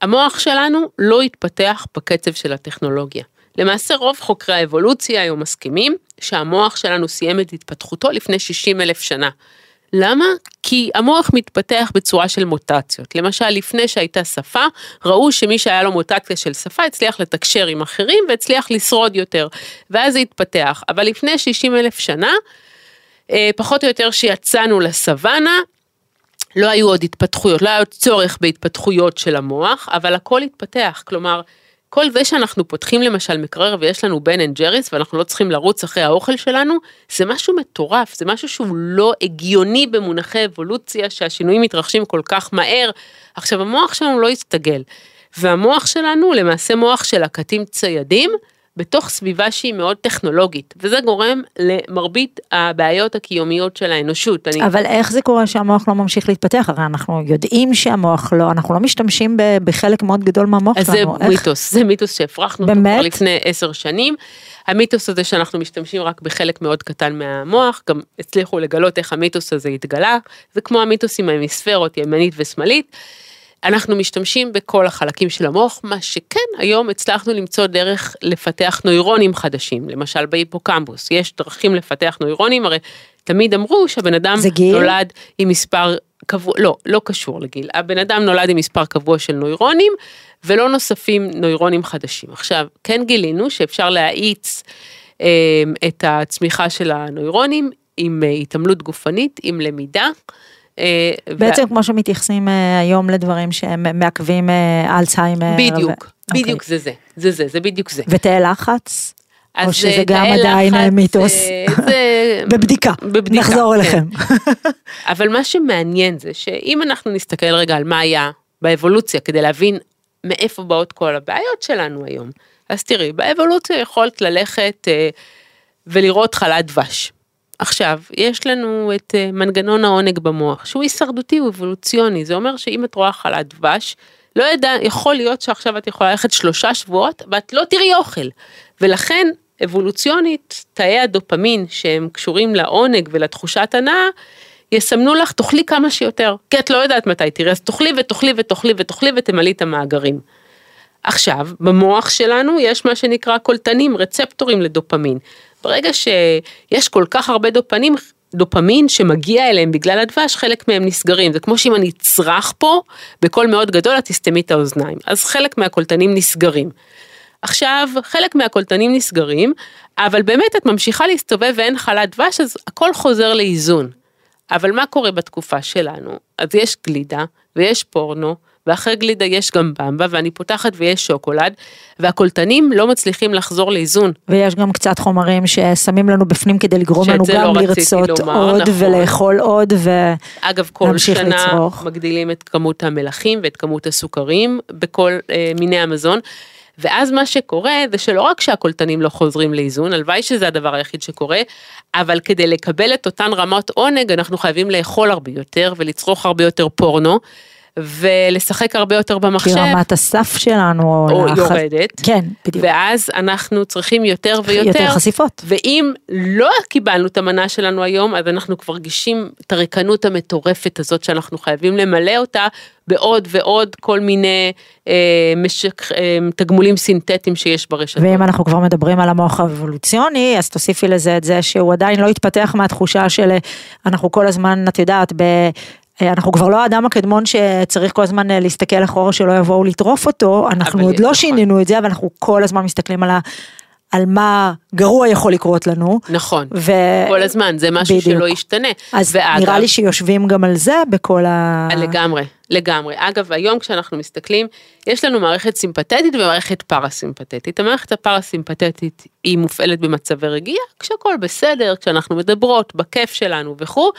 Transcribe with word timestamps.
המוח 0.01 0.39
שלנו 0.39 0.79
לא 0.99 1.21
התפתח 1.21 1.85
בקצב 1.97 2.33
של 2.33 2.53
הטכנולוגיה. 2.53 3.23
למעשה 3.57 3.95
רוב 3.95 4.19
חוקרי 4.19 4.55
האבולוציה 4.55 5.21
היום 5.21 5.39
מסכימים 5.39 5.95
שהמוח 6.21 6.75
שלנו 6.75 7.07
סיים 7.07 7.39
את 7.39 7.53
התפתחותו 7.53 8.11
לפני 8.11 8.39
60 8.39 8.81
אלף 8.81 9.01
שנה. 9.01 9.29
למה? 9.93 10.25
כי 10.63 10.89
המוח 10.95 11.29
מתפתח 11.33 11.91
בצורה 11.95 12.27
של 12.27 12.45
מוטציות. 12.45 13.15
למשל, 13.15 13.49
לפני 13.49 13.87
שהייתה 13.87 14.23
שפה, 14.23 14.65
ראו 15.05 15.31
שמי 15.31 15.59
שהיה 15.59 15.83
לו 15.83 15.91
מוטציה 15.91 16.35
של 16.35 16.53
שפה 16.53 16.83
הצליח 16.83 17.19
לתקשר 17.19 17.67
עם 17.67 17.81
אחרים 17.81 18.23
והצליח 18.29 18.71
לשרוד 18.71 19.15
יותר, 19.15 19.47
ואז 19.89 20.13
זה 20.13 20.19
התפתח. 20.19 20.83
אבל 20.89 21.03
לפני 21.03 21.37
60 21.37 21.75
אלף 21.75 21.99
שנה, 21.99 22.31
אה, 23.31 23.49
פחות 23.55 23.83
או 23.83 23.87
יותר 23.87 24.11
שיצאנו 24.11 24.79
לסוואנה, 24.79 25.59
לא 26.55 26.67
היו 26.67 26.87
עוד 26.87 27.03
התפתחויות, 27.03 27.61
לא 27.61 27.69
היה 27.69 27.77
עוד 27.77 27.87
צורך 27.87 28.37
בהתפתחויות 28.41 29.17
של 29.17 29.35
המוח, 29.35 29.89
אבל 29.91 30.13
הכל 30.13 30.41
התפתח, 30.41 31.03
כלומר, 31.05 31.41
כל 31.93 32.09
זה 32.09 32.25
שאנחנו 32.25 32.67
פותחים 32.67 33.01
למשל 33.01 33.37
מקרר 33.37 33.75
ויש 33.79 34.03
לנו 34.03 34.19
בן 34.19 34.39
אנד 34.39 34.55
ג'ריס 34.55 34.93
ואנחנו 34.93 35.17
לא 35.17 35.23
צריכים 35.23 35.51
לרוץ 35.51 35.83
אחרי 35.83 36.03
האוכל 36.03 36.37
שלנו, 36.37 36.77
זה 37.15 37.25
משהו 37.25 37.55
מטורף, 37.55 38.15
זה 38.15 38.25
משהו 38.25 38.49
שהוא 38.49 38.75
לא 38.75 39.13
הגיוני 39.21 39.87
במונחי 39.87 40.45
אבולוציה, 40.45 41.09
שהשינויים 41.09 41.61
מתרחשים 41.61 42.05
כל 42.05 42.21
כך 42.25 42.49
מהר. 42.51 42.89
עכשיו 43.35 43.61
המוח 43.61 43.93
שלנו 43.93 44.19
לא 44.19 44.29
יסתגל, 44.29 44.83
והמוח 45.37 45.85
שלנו 45.85 46.33
למעשה 46.33 46.75
מוח 46.75 47.03
של 47.03 47.23
לקטים 47.23 47.65
ציידים, 47.65 48.31
בתוך 48.77 49.09
סביבה 49.09 49.51
שהיא 49.51 49.73
מאוד 49.73 49.97
טכנולוגית, 49.97 50.73
וזה 50.77 50.97
גורם 51.05 51.41
למרבית 51.59 52.39
הבעיות 52.51 53.15
הקיומיות 53.15 53.77
של 53.77 53.91
האנושות. 53.91 54.47
אני... 54.47 54.65
אבל 54.65 54.85
איך 54.85 55.11
זה 55.11 55.21
קורה 55.21 55.47
שהמוח 55.47 55.87
לא 55.87 55.95
ממשיך 55.95 56.29
להתפתח? 56.29 56.65
הרי 56.67 56.85
אנחנו 56.85 57.21
יודעים 57.27 57.73
שהמוח 57.73 58.33
לא, 58.33 58.51
אנחנו 58.51 58.73
לא 58.73 58.79
משתמשים 58.79 59.37
בחלק 59.63 60.03
מאוד 60.03 60.23
גדול 60.23 60.45
מהמוח 60.45 60.77
שלנו. 60.83 60.91
זה 60.91 61.23
איך... 61.25 61.29
מיתוס, 61.29 61.71
זה 61.71 61.83
מיתוס 61.83 62.17
שהפרחנו 62.17 62.65
אותו 62.65 62.79
כבר 62.81 63.01
לפני 63.01 63.39
עשר 63.43 63.71
שנים. 63.71 64.15
המיתוס 64.67 65.09
הזה 65.09 65.23
שאנחנו 65.23 65.59
משתמשים 65.59 66.01
רק 66.01 66.21
בחלק 66.21 66.61
מאוד 66.61 66.83
קטן 66.83 67.15
מהמוח, 67.15 67.83
גם 67.89 67.99
הצליחו 68.19 68.59
לגלות 68.59 68.97
איך 68.97 69.13
המיתוס 69.13 69.53
הזה 69.53 69.69
התגלה, 69.69 70.17
זה 70.53 70.61
כמו 70.61 70.81
המיתוס 70.81 71.19
עם 71.19 71.29
ההמיספרות 71.29 71.97
ימנית 71.97 72.33
ושמאלית. 72.37 72.95
אנחנו 73.63 73.95
משתמשים 73.95 74.53
בכל 74.53 74.85
החלקים 74.85 75.29
של 75.29 75.45
המוח, 75.45 75.79
מה 75.83 76.01
שכן 76.01 76.39
היום 76.57 76.89
הצלחנו 76.89 77.33
למצוא 77.33 77.67
דרך 77.67 78.15
לפתח 78.21 78.81
נוירונים 78.85 79.33
חדשים, 79.35 79.89
למשל 79.89 80.25
בהיפוקמפוס, 80.25 81.07
יש 81.11 81.33
דרכים 81.37 81.75
לפתח 81.75 82.17
נוירונים, 82.21 82.65
הרי 82.65 82.77
תמיד 83.23 83.53
אמרו 83.53 83.87
שהבן 83.87 84.13
אדם 84.13 84.37
נולד 84.71 85.13
עם 85.37 85.49
מספר 85.49 85.95
קבוע, 86.25 86.53
לא, 86.57 86.77
לא 86.85 87.01
קשור 87.03 87.41
לגיל, 87.41 87.69
הבן 87.73 87.97
אדם 87.97 88.23
נולד 88.23 88.49
עם 88.49 88.57
מספר 88.57 88.85
קבוע 88.85 89.19
של 89.19 89.33
נוירונים 89.33 89.93
ולא 90.43 90.69
נוספים 90.69 91.31
נוירונים 91.31 91.83
חדשים. 91.83 92.29
עכשיו, 92.31 92.67
כן 92.83 93.03
גילינו 93.05 93.49
שאפשר 93.49 93.89
להאיץ 93.89 94.63
אה, 95.21 95.63
את 95.87 96.03
הצמיחה 96.07 96.69
של 96.69 96.91
הנוירונים 96.91 97.71
עם 97.97 98.23
אה, 98.23 98.29
התעמלות 98.29 98.83
גופנית, 98.83 99.39
עם 99.43 99.61
למידה. 99.61 100.07
אה, 100.79 101.11
בעצם 101.37 101.63
ו... 101.63 101.67
כמו 101.67 101.83
שמתייחסים 101.83 102.47
אה, 102.47 102.79
היום 102.79 103.09
לדברים 103.09 103.51
שהם 103.51 103.99
מעכבים 103.99 104.49
אה, 104.49 104.99
אלצהיימר. 104.99 105.53
בדיוק, 105.57 106.11
ו... 106.31 106.33
בדיוק 106.33 106.61
okay. 106.61 106.65
אוקיי. 106.65 106.77
זה 106.77 106.77
זה, 106.77 106.91
זה 107.15 107.31
זה, 107.31 107.47
זה 107.47 107.59
בדיוק 107.59 107.89
זה. 107.89 108.03
ותאי 108.07 108.39
לחץ? 108.39 109.13
או 109.65 109.73
שזה 109.73 110.03
גם 110.07 110.25
עדיין 110.25 110.73
מיתוס. 110.91 111.33
בבדיקה, 112.51 112.91
בבדיקה, 113.01 113.39
נחזור 113.39 113.73
כן. 113.73 113.79
אליכם. 113.79 114.05
אבל 115.11 115.29
מה 115.29 115.43
שמעניין 115.43 116.19
זה 116.19 116.33
שאם 116.33 116.81
אנחנו 116.81 117.11
נסתכל 117.11 117.45
רגע 117.45 117.75
על 117.75 117.83
מה 117.83 117.99
היה 117.99 118.31
באבולוציה 118.61 119.19
כדי 119.19 119.41
להבין 119.41 119.77
מאיפה 120.23 120.63
באות 120.63 120.91
כל 120.91 121.15
הבעיות 121.15 121.61
שלנו 121.61 122.05
היום. 122.05 122.29
אז 122.69 122.83
תראי, 122.83 123.11
באבולוציה 123.11 123.79
יכולת 123.79 124.21
ללכת 124.21 124.87
אה, 124.87 125.09
ולראות 125.87 126.35
חלת 126.35 126.65
דבש. 126.65 127.12
עכשיו, 127.63 127.99
יש 128.17 128.47
לנו 128.47 128.91
את 128.95 129.15
אה, 129.15 129.29
מנגנון 129.33 129.85
העונג 129.85 130.19
במוח, 130.19 130.65
שהוא 130.65 130.83
הישרדותי, 130.83 131.37
הוא 131.37 131.49
אבולוציוני, 131.49 132.25
זה 132.25 132.35
אומר 132.35 132.57
שאם 132.57 132.85
את 132.85 132.95
רואה 132.95 133.11
חלת 133.11 133.53
דבש, 133.53 133.95
לא 134.35 134.43
ידע, 134.43 134.71
יכול 134.81 135.15
להיות 135.15 135.41
שעכשיו 135.41 135.77
את 135.77 135.87
יכולה 135.87 136.11
ללכת 136.11 136.31
שלושה 136.31 136.73
שבועות 136.73 137.21
ואת 137.31 137.53
לא 137.53 137.63
תראי 137.69 137.93
אוכל. 137.93 138.27
ולכן, 138.81 139.27
אבולוציונית, 139.63 140.65
תאי 140.73 140.99
הדופמין 140.99 141.65
שהם 141.69 142.09
קשורים 142.11 142.55
לעונג 142.55 143.09
ולתחושת 143.11 143.69
הנאה, 143.73 144.07
יסמנו 144.71 145.13
לך, 145.13 145.31
תאכלי 145.31 145.63
כמה 145.65 145.91
שיותר, 145.91 146.35
כי 146.49 146.59
את 146.59 146.69
לא 146.69 146.77
יודעת 146.77 147.07
מתי 147.07 147.31
תראי, 147.31 147.51
אז 147.51 147.61
תאכלי 147.61 147.91
ותאכלי 147.97 148.33
ותאכלי 148.37 148.73
ותאכלי 148.77 149.11
ותמלאי 149.15 149.51
את 149.51 149.61
המאגרים. 149.61 150.19
עכשיו, 151.03 151.47
במוח 151.59 152.09
שלנו 152.09 152.59
יש 152.59 152.85
מה 152.85 152.95
שנקרא 152.95 153.37
קולטנים, 153.37 153.97
רצפטורים 153.97 154.61
לדופמין. 154.61 155.17
ברגע 155.63 155.89
שיש 155.93 156.89
כל 156.89 157.05
כך 157.11 157.29
הרבה 157.29 157.49
דופנים, 157.49 157.95
דופמין 158.35 158.89
שמגיע 158.89 159.49
אליהם 159.49 159.71
בגלל 159.71 159.99
הדבש, 159.99 160.35
חלק 160.35 160.67
מהם 160.67 160.85
נסגרים. 160.85 161.33
זה 161.33 161.39
כמו 161.39 161.57
שאם 161.57 161.75
אני 161.75 161.89
אצרח 161.89 162.53
פה 162.57 162.81
בקול 163.21 163.47
מאוד 163.47 163.71
גדול, 163.71 163.97
את 163.97 164.05
תסתמי 164.05 164.41
את 164.41 164.51
האוזניים. 164.51 164.97
אז 165.05 165.25
חלק 165.25 165.57
מהקולטנים 165.57 166.13
נסגרים. 166.13 166.69
עכשיו, 167.41 167.89
חלק 168.03 168.35
מהקולטנים 168.35 168.95
נסגרים, 168.95 169.53
אבל 169.97 170.21
באמת 170.21 170.55
את 170.57 170.65
ממשיכה 170.65 171.07
להסתובב 171.07 171.53
ואין 171.57 171.77
חלת 171.77 172.15
דבש, 172.15 172.41
אז 172.41 172.57
הכל 172.67 172.93
חוזר 172.93 173.33
לאיזון. 173.33 173.89
אבל 174.51 174.71
מה 174.71 174.85
קורה 174.85 175.11
בתקופה 175.11 175.61
שלנו? 175.61 176.19
אז 176.37 176.47
יש 176.55 176.77
גלידה 176.87 177.25
ויש 177.55 177.83
פורנו, 177.83 178.35
ואחרי 178.67 178.95
גלידה 178.95 179.25
יש 179.25 179.51
גם 179.51 179.73
במבה, 179.79 180.05
ואני 180.09 180.31
פותחת 180.31 180.71
ויש 180.75 181.05
שוקולד, 181.05 181.53
והקולטנים 181.99 182.71
לא 182.71 182.87
מצליחים 182.87 183.33
לחזור 183.33 183.71
לאיזון. 183.71 184.11
ויש 184.29 184.55
גם 184.55 184.71
קצת 184.71 184.99
חומרים 184.99 185.47
ששמים 185.47 186.09
לנו 186.09 186.25
בפנים 186.25 186.59
כדי 186.59 186.79
לגרום 186.79 187.09
לנו 187.09 187.23
גם 187.25 187.53
לא 187.53 187.61
לרצות 187.61 188.19
לומר, 188.19 188.51
עוד 188.51 188.61
נכון. 188.61 188.73
ולאכול 188.77 189.39
עוד 189.39 189.73
ולהמשיך 189.73 190.17
לצרוך. 190.37 190.49
אגב, 190.51 190.69
כל 190.73 190.97
שנה 190.97 191.45
לצרוך. 191.47 191.83
מגדילים 191.83 192.31
את 192.31 192.43
כמות 192.43 192.83
המלחים 192.83 193.39
ואת 193.43 193.57
כמות 193.57 193.87
הסוכרים 193.87 194.59
בכל 194.71 195.11
אה, 195.29 195.51
מיני 195.59 195.79
המזון. 195.79 196.19
ואז 196.77 197.11
מה 197.11 197.25
שקורה 197.25 197.73
זה 197.91 197.97
שלא 197.97 198.21
רק 198.21 198.41
שהקולטנים 198.41 199.01
לא 199.01 199.09
חוזרים 199.09 199.53
לאיזון, 199.53 199.93
הלוואי 199.93 200.23
שזה 200.23 200.47
הדבר 200.47 200.75
היחיד 200.75 201.01
שקורה, 201.01 201.41
אבל 201.95 202.19
כדי 202.19 202.47
לקבל 202.47 202.93
את 202.93 203.05
אותן 203.05 203.33
רמות 203.33 203.69
עונג 203.69 204.11
אנחנו 204.11 204.37
חייבים 204.37 204.71
לאכול 204.71 205.11
הרבה 205.11 205.31
יותר 205.31 205.73
ולצרוך 205.77 206.25
הרבה 206.25 206.43
יותר 206.43 206.67
פורנו. 206.69 207.19
ולשחק 207.79 208.75
הרבה 208.75 208.95
יותר 208.95 209.17
במחשב. 209.17 209.53
כי 209.53 209.59
רמת 209.59 209.91
הסף 209.91 210.37
שלנו 210.37 211.07
או 211.11 211.25
לח... 211.25 211.37
יורדת. 211.37 212.01
כן, 212.03 212.25
בדיוק. 212.47 212.65
ואז 212.65 213.09
אנחנו 213.15 213.65
צריכים 213.65 214.05
יותר 214.05 214.39
ויותר. 214.45 214.67
יותר 214.67 214.87
חשיפות. 214.87 215.41
ואם 215.45 215.93
לא 216.09 216.49
קיבלנו 216.69 217.07
את 217.07 217.17
המנה 217.17 217.49
שלנו 217.49 217.83
היום, 217.83 218.15
אז 218.15 218.27
אנחנו 218.27 218.57
כבר 218.57 218.77
גישים 218.77 219.29
את 219.41 219.51
הריקנות 219.51 220.05
המטורפת 220.05 220.79
הזאת 220.79 221.03
שאנחנו 221.03 221.37
חייבים 221.37 221.77
למלא 221.77 222.17
אותה 222.17 222.47
בעוד 222.87 223.27
ועוד 223.31 223.75
כל 223.81 223.99
מיני 223.99 224.51
אה, 224.87 225.33
משק, 225.37 225.91
אה, 225.91 226.17
תגמולים 226.35 226.77
סינתטיים 226.77 227.35
שיש 227.35 227.69
ברשתות. 227.69 228.03
ואם 228.03 228.23
אנחנו 228.23 228.45
כבר 228.45 228.59
מדברים 228.59 228.99
על 228.99 229.09
המוח 229.09 229.39
האבולוציוני, 229.39 230.35
אז 230.37 230.49
תוסיפי 230.49 230.87
לזה 230.87 231.17
את 231.17 231.23
זה 231.23 231.41
שהוא 231.41 231.73
עדיין 231.73 231.99
לא 231.99 232.07
התפתח 232.07 232.53
מהתחושה 232.57 233.09
של 233.09 233.31
אנחנו 233.85 234.11
כל 234.11 234.27
הזמן, 234.27 234.65
את 234.67 234.79
יודעת, 234.79 235.13
ב... 235.15 235.23
אה, 236.01 236.11
אנחנו 236.11 236.31
כבר 236.31 236.47
לא 236.47 236.61
האדם 236.61 236.85
הקדמון 236.85 237.23
שצריך 237.25 237.93
כל 237.93 238.01
הזמן 238.03 238.31
אה, 238.31 238.39
להסתכל 238.39 238.83
אחורה 238.83 239.13
שלא 239.13 239.31
יבואו 239.31 239.63
לטרוף 239.63 240.07
אותו, 240.07 240.49
אנחנו 240.51 240.83
עוד 240.83 240.99
לא 240.99 241.03
נכון. 241.03 241.15
שינינו 241.15 241.61
את 241.61 241.67
זה, 241.67 241.77
אבל 241.77 241.85
אנחנו 241.85 242.09
כל 242.19 242.43
הזמן 242.43 242.63
מסתכלים 242.63 243.03
על 243.03 243.09
ה... 243.09 243.19
על 243.93 244.05
מה 244.05 244.53
גרוע 244.75 245.07
יכול 245.07 245.33
לקרות 245.33 245.67
לנו. 245.67 245.99
נכון, 246.09 246.47
ו... 246.55 246.71
כל 247.07 247.21
הזמן, 247.21 247.57
זה 247.57 247.71
משהו 247.71 247.97
בדיוק. 247.97 248.17
שלא 248.17 248.27
ישתנה. 248.27 248.67
אז 248.93 249.15
ואגב, 249.15 249.41
נראה 249.41 249.59
לי 249.59 249.67
שיושבים 249.67 250.27
גם 250.27 250.43
על 250.43 250.55
זה 250.55 250.75
בכל 250.89 251.25
ה... 251.25 251.67
לגמרי, 251.77 252.23
לגמרי. 252.49 252.95
אגב, 252.97 253.31
היום 253.31 253.59
כשאנחנו 253.59 253.97
מסתכלים, 253.97 254.47
יש 254.87 255.05
לנו 255.05 255.19
מערכת 255.19 255.55
סימפתטית 255.55 256.15
ומערכת 256.15 256.61
פרסימפתטית. 256.61 257.59
המערכת 257.59 257.91
הפרסימפתטית 257.91 259.03
היא 259.23 259.37
מופעלת 259.37 259.79
במצבי 259.79 260.27
רגיעה, 260.27 260.63
כשהכול 260.79 261.17
בסדר, 261.17 261.75
כשאנחנו 261.81 262.15
מדברות, 262.15 262.75
בכיף 262.75 263.13
שלנו 263.13 263.55
וכו'. 263.59 263.91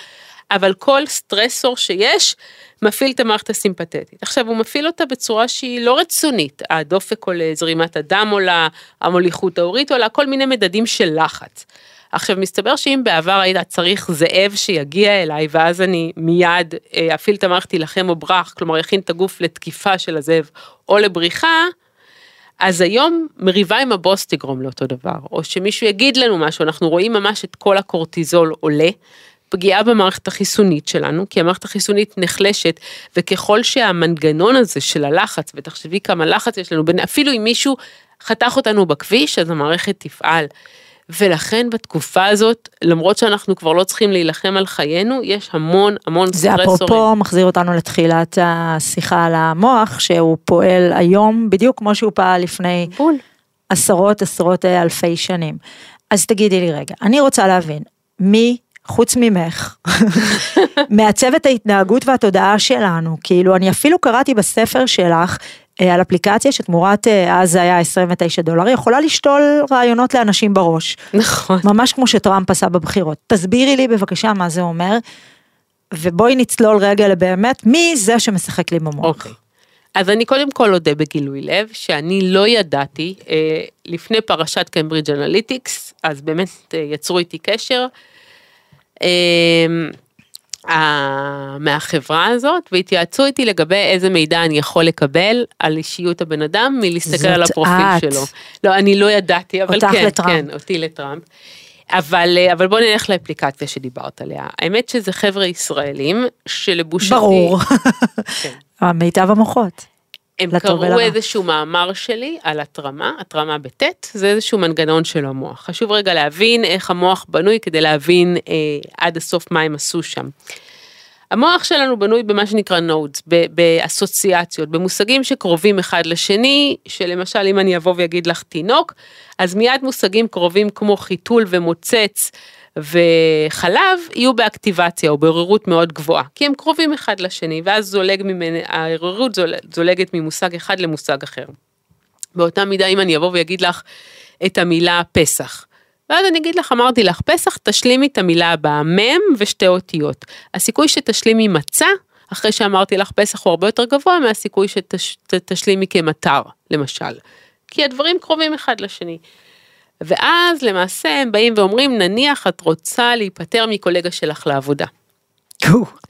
אבל 0.55 0.75
כל 0.75 1.07
סטרסור 1.07 1.77
שיש 1.77 2.37
מפעיל 2.83 3.11
את 3.11 3.21
המערכת 3.21 3.51
הסימפתטית. 3.51 4.23
עכשיו 4.23 4.47
הוא 4.47 4.57
מפעיל 4.57 4.87
אותה 4.87 5.07
בצורה 5.07 5.49
שהיא 5.49 5.81
לא 5.81 5.99
רצונית, 5.99 6.62
הדופק 6.71 7.25
עולה, 7.25 7.51
זרימת 7.55 7.97
הדם 7.97 8.29
עולה, 8.33 8.69
המוליכות 9.01 9.59
ההורית 9.59 9.93
עולה, 9.93 10.09
כל 10.09 10.27
מיני 10.27 10.47
מדדים 10.47 10.87
של 10.87 11.25
לחץ. 11.25 11.67
עכשיו 12.12 12.37
מסתבר 12.37 12.77
שאם 12.77 13.01
בעבר 13.05 13.40
היית 13.40 13.57
צריך 13.69 14.11
זאב 14.12 14.53
שיגיע 14.55 15.23
אליי 15.23 15.47
ואז 15.51 15.81
אני 15.81 16.12
מיד 16.17 16.75
אה, 16.95 17.14
אפעיל 17.14 17.37
את 17.37 17.45
המערכת 17.45 17.73
להילחם 17.73 18.09
או 18.09 18.17
ברח, 18.17 18.55
כלומר 18.59 18.79
יכין 18.79 19.01
את 19.01 19.11
הגוף 19.11 19.40
לתקיפה 19.40 19.99
של 19.99 20.17
הזאב 20.17 20.51
או 20.88 20.99
לבריחה, 20.99 21.64
אז 22.59 22.81
היום 22.81 23.27
מריבה 23.38 23.79
עם 23.79 23.93
הבוס 23.93 24.27
תגרום 24.27 24.62
לאותו 24.62 24.87
דבר, 24.87 25.19
או 25.33 25.45
שמישהו 25.45 25.87
יגיד 25.87 26.17
לנו 26.17 26.38
משהו, 26.38 26.62
אנחנו 26.62 26.88
רואים 26.88 27.12
ממש 27.12 27.45
את 27.45 27.57
כל 27.57 27.77
הקורטיזול 27.77 28.55
עולה, 28.61 28.88
פגיעה 29.55 29.83
במערכת 29.83 30.29
החיסונית 30.29 30.88
שלנו, 30.88 31.27
כי 31.31 31.40
המערכת 31.40 31.64
החיסונית 31.64 32.14
נחלשת, 32.17 32.81
וככל 33.17 33.62
שהמנגנון 33.62 34.57
הזה 34.57 34.81
של 34.81 35.05
הלחץ, 35.05 35.53
ותחשבי 35.55 36.01
כמה 36.01 36.27
לחץ 36.27 36.57
יש 36.57 36.73
לנו, 36.73 36.85
אפילו 37.05 37.33
אם 37.33 37.45
מישהו 37.45 37.77
חתך 38.23 38.53
אותנו 38.57 38.87
בכביש, 38.87 39.38
אז 39.38 39.51
המערכת 39.51 39.97
תפעל. 39.99 40.47
ולכן 41.21 41.71
בתקופה 41.71 42.27
הזאת, 42.27 42.69
למרות 42.83 43.19
שאנחנו 43.19 43.57
כבר 43.57 43.73
לא 43.73 43.85
צריכים 43.85 44.12
להילחם 44.12 44.57
על 44.57 44.67
חיינו, 44.67 45.21
יש 45.23 45.51
המון 45.53 45.97
המון 46.07 46.33
סטרסורים. 46.33 46.57
זה 46.57 46.64
אפרופו 46.64 47.17
מחזיר 47.17 47.47
אותנו 47.47 47.73
לתחילת 47.73 48.38
השיחה 48.43 49.25
על 49.25 49.33
המוח, 49.35 50.01
שהוא 50.01 50.37
פועל 50.45 50.93
היום 50.93 51.51
בדיוק 51.51 51.79
כמו 51.79 51.95
שהוא 51.95 52.12
פעל 52.14 52.43
לפני 52.43 52.88
בול. 52.97 53.14
עשרות 53.69 54.23
עשרות 54.23 54.64
אלפי 54.64 55.17
שנים. 55.17 55.57
אז 56.11 56.27
תגידי 56.27 56.61
לי 56.61 56.73
רגע, 56.73 56.95
אני 57.03 57.21
רוצה 57.21 57.47
להבין, 57.47 57.83
מי 58.21 58.57
חוץ 58.87 59.16
ממך, 59.16 59.77
מעצב 60.90 61.35
את 61.35 61.47
ההתנהגות 61.47 62.09
והתודעה 62.09 62.59
שלנו. 62.59 63.16
כאילו, 63.25 63.57
אני 63.57 63.70
אפילו 63.70 63.99
קראתי 63.99 64.35
בספר 64.35 64.87
שלך, 64.87 65.37
אה, 65.81 65.94
על 65.94 66.01
אפליקציה 66.03 66.53
שתמורת, 66.53 67.07
אה, 67.07 67.40
אז 67.42 67.51
זה 67.51 67.62
היה 67.62 67.79
29 67.79 68.42
דולר, 68.42 68.68
יכולה 68.68 69.01
לשתול 69.01 69.42
רעיונות 69.70 70.14
לאנשים 70.14 70.55
בראש. 70.55 70.97
נכון. 71.14 71.61
ממש 71.64 71.92
כמו 71.92 72.07
שטראמפ 72.07 72.51
עשה 72.51 72.68
בבחירות. 72.68 73.18
תסבירי 73.27 73.77
לי 73.77 73.88
בבקשה 73.88 74.33
מה 74.33 74.49
זה 74.49 74.61
אומר, 74.61 74.97
ובואי 75.94 76.37
נצלול 76.37 76.77
רגע 76.77 77.09
לבאמת, 77.09 77.66
מי 77.66 77.97
זה 77.97 78.18
שמשחק 78.18 78.73
לי 78.73 78.79
במוח. 78.79 79.05
אוקיי. 79.05 79.33
אז 79.94 80.11
אני 80.11 80.25
קודם 80.25 80.51
כל 80.51 80.75
אודה 80.75 80.94
בגילוי 80.94 81.40
לב, 81.42 81.68
שאני 81.73 82.33
לא 82.33 82.49
ידעתי, 82.49 83.14
אה, 83.29 83.64
לפני 83.87 84.20
פרשת 84.20 84.68
קיימברידג' 84.68 85.11
אנליטיקס, 85.11 85.94
אז 86.03 86.20
באמת 86.20 86.75
יצרו 86.92 87.18
איתי 87.18 87.38
קשר. 87.38 87.87
אמ, 89.02 89.90
מהחברה 91.61 92.26
הזאת 92.26 92.62
והתייעצו 92.72 93.24
איתי 93.24 93.44
לגבי 93.44 93.74
איזה 93.74 94.11
מידע 94.11 94.44
אני 94.44 94.59
יכול 94.59 94.85
לקבל 94.85 95.44
על 95.59 95.76
אישיות 95.76 96.20
הבן 96.20 96.42
אדם 96.42 96.78
מלהסתכל 96.83 97.28
על 97.28 97.42
הפרופיל 97.42 97.74
את. 97.74 98.00
שלו. 98.00 98.20
לא, 98.64 98.74
אני 98.74 98.98
לא 98.98 99.11
ידעתי, 99.11 99.62
אבל 99.62 99.80
כן, 99.80 100.07
לטראמפ. 100.07 100.30
כן, 100.30 100.54
אותי 100.54 100.78
לטראמפ. 100.78 101.22
אבל, 101.90 102.38
אבל 102.52 102.66
בוא 102.66 102.80
נלך 102.80 103.11
לאפליקציה 103.11 103.68
שדיברת 103.68 104.20
עליה. 104.20 104.46
האמת 104.59 104.88
שזה 104.88 105.12
חבר'ה 105.12 105.46
ישראלים 105.46 106.26
שלבושתי... 106.46 107.14
ברור. 107.14 107.59
כן. 108.42 108.52
מיטב 108.94 109.30
המוחות. 109.30 109.93
הם 110.38 110.59
קראו 110.59 111.01
איזשהו 111.01 111.42
מאמר 111.42 111.92
שלי 111.92 112.38
על 112.42 112.61
התרמה, 112.61 113.12
התרמה 113.18 113.59
בטית, 113.59 114.11
זה 114.14 114.27
איזשהו 114.27 114.59
מנגנון 114.59 115.05
של 115.05 115.25
המוח. 115.25 115.61
חשוב 115.61 115.92
רגע 115.92 116.14
להבין 116.14 116.64
איך 116.64 116.90
המוח 116.90 117.27
בנוי 117.29 117.61
כדי 117.61 117.81
להבין 117.81 118.37
אה, 118.49 118.53
עד 118.99 119.16
הסוף 119.16 119.51
מה 119.51 119.61
הם 119.61 119.75
עשו 119.75 120.03
שם. 120.03 120.29
המוח 121.31 121.64
שלנו 121.64 121.99
בנוי 121.99 122.23
במה 122.23 122.47
שנקרא 122.47 122.81
נודס, 122.81 123.23
באסוציאציות, 123.51 124.68
במושגים 124.68 125.25
שקרובים 125.25 125.79
אחד 125.79 126.07
לשני, 126.07 126.77
שלמשל 126.88 127.47
אם 127.47 127.59
אני 127.59 127.77
אבוא 127.77 127.94
ואגיד 127.97 128.27
לך 128.27 128.42
תינוק, 128.42 128.94
אז 129.38 129.55
מיד 129.55 129.81
מושגים 129.83 130.29
קרובים 130.29 130.70
כמו 130.70 130.97
חיתול 130.97 131.44
ומוצץ 131.49 132.31
וחלב 132.78 134.00
יהיו 134.14 134.35
באקטיבציה 134.35 135.10
או 135.10 135.18
בעוררות 135.18 135.68
מאוד 135.68 135.92
גבוהה, 135.92 136.25
כי 136.35 136.46
הם 136.46 136.54
קרובים 136.54 136.92
אחד 136.92 137.20
לשני, 137.20 137.62
ואז 137.64 137.87
זולג 137.87 138.22
ממנה, 138.22 138.58
העוררות 138.66 139.38
זולגת 139.75 140.14
ממושג 140.14 140.54
אחד 140.54 140.81
למושג 140.81 141.22
אחר. 141.22 141.44
באותה 142.35 142.64
מידה 142.64 142.87
אם 142.87 143.00
אני 143.00 143.16
אבוא 143.16 143.31
ואגיד 143.33 143.60
לך, 143.60 143.83
את 144.46 144.58
המילה 144.58 145.02
פסח. 145.12 145.66
ואז 146.10 146.27
אני 146.27 146.38
אגיד 146.38 146.54
לך, 146.54 146.72
אמרתי 146.72 147.04
לך, 147.04 147.20
פסח 147.20 147.56
תשלימי 147.62 148.06
את 148.06 148.18
המילה 148.18 148.52
הבאה, 148.52 148.83
מ' 148.83 148.98
ושתי 149.38 149.66
אותיות. 149.66 150.25
הסיכוי 150.54 150.88
שתשלימי 150.88 151.48
מצה, 151.48 151.87
אחרי 152.33 152.52
שאמרתי 152.52 152.96
לך 152.96 153.10
פסח 153.10 153.44
הוא 153.44 153.50
הרבה 153.50 153.68
יותר 153.68 153.85
גבוה 153.85 154.18
מהסיכוי 154.20 154.66
שתשלימי 154.96 155.87
כמטר, 155.87 156.42
למשל. 156.70 157.18
כי 157.68 157.85
הדברים 157.85 158.16
קרובים 158.20 158.54
אחד 158.54 158.81
לשני. 158.81 159.18
ואז 160.01 160.63
למעשה 160.63 161.23
הם 161.23 161.33
באים 161.33 161.55
ואומרים, 161.57 161.99
נניח 161.99 162.47
את 162.47 162.61
רוצה 162.61 163.17
להיפטר 163.17 163.67
מקולגה 163.69 164.11
שלך 164.11 164.47
לעבודה. 164.47 164.87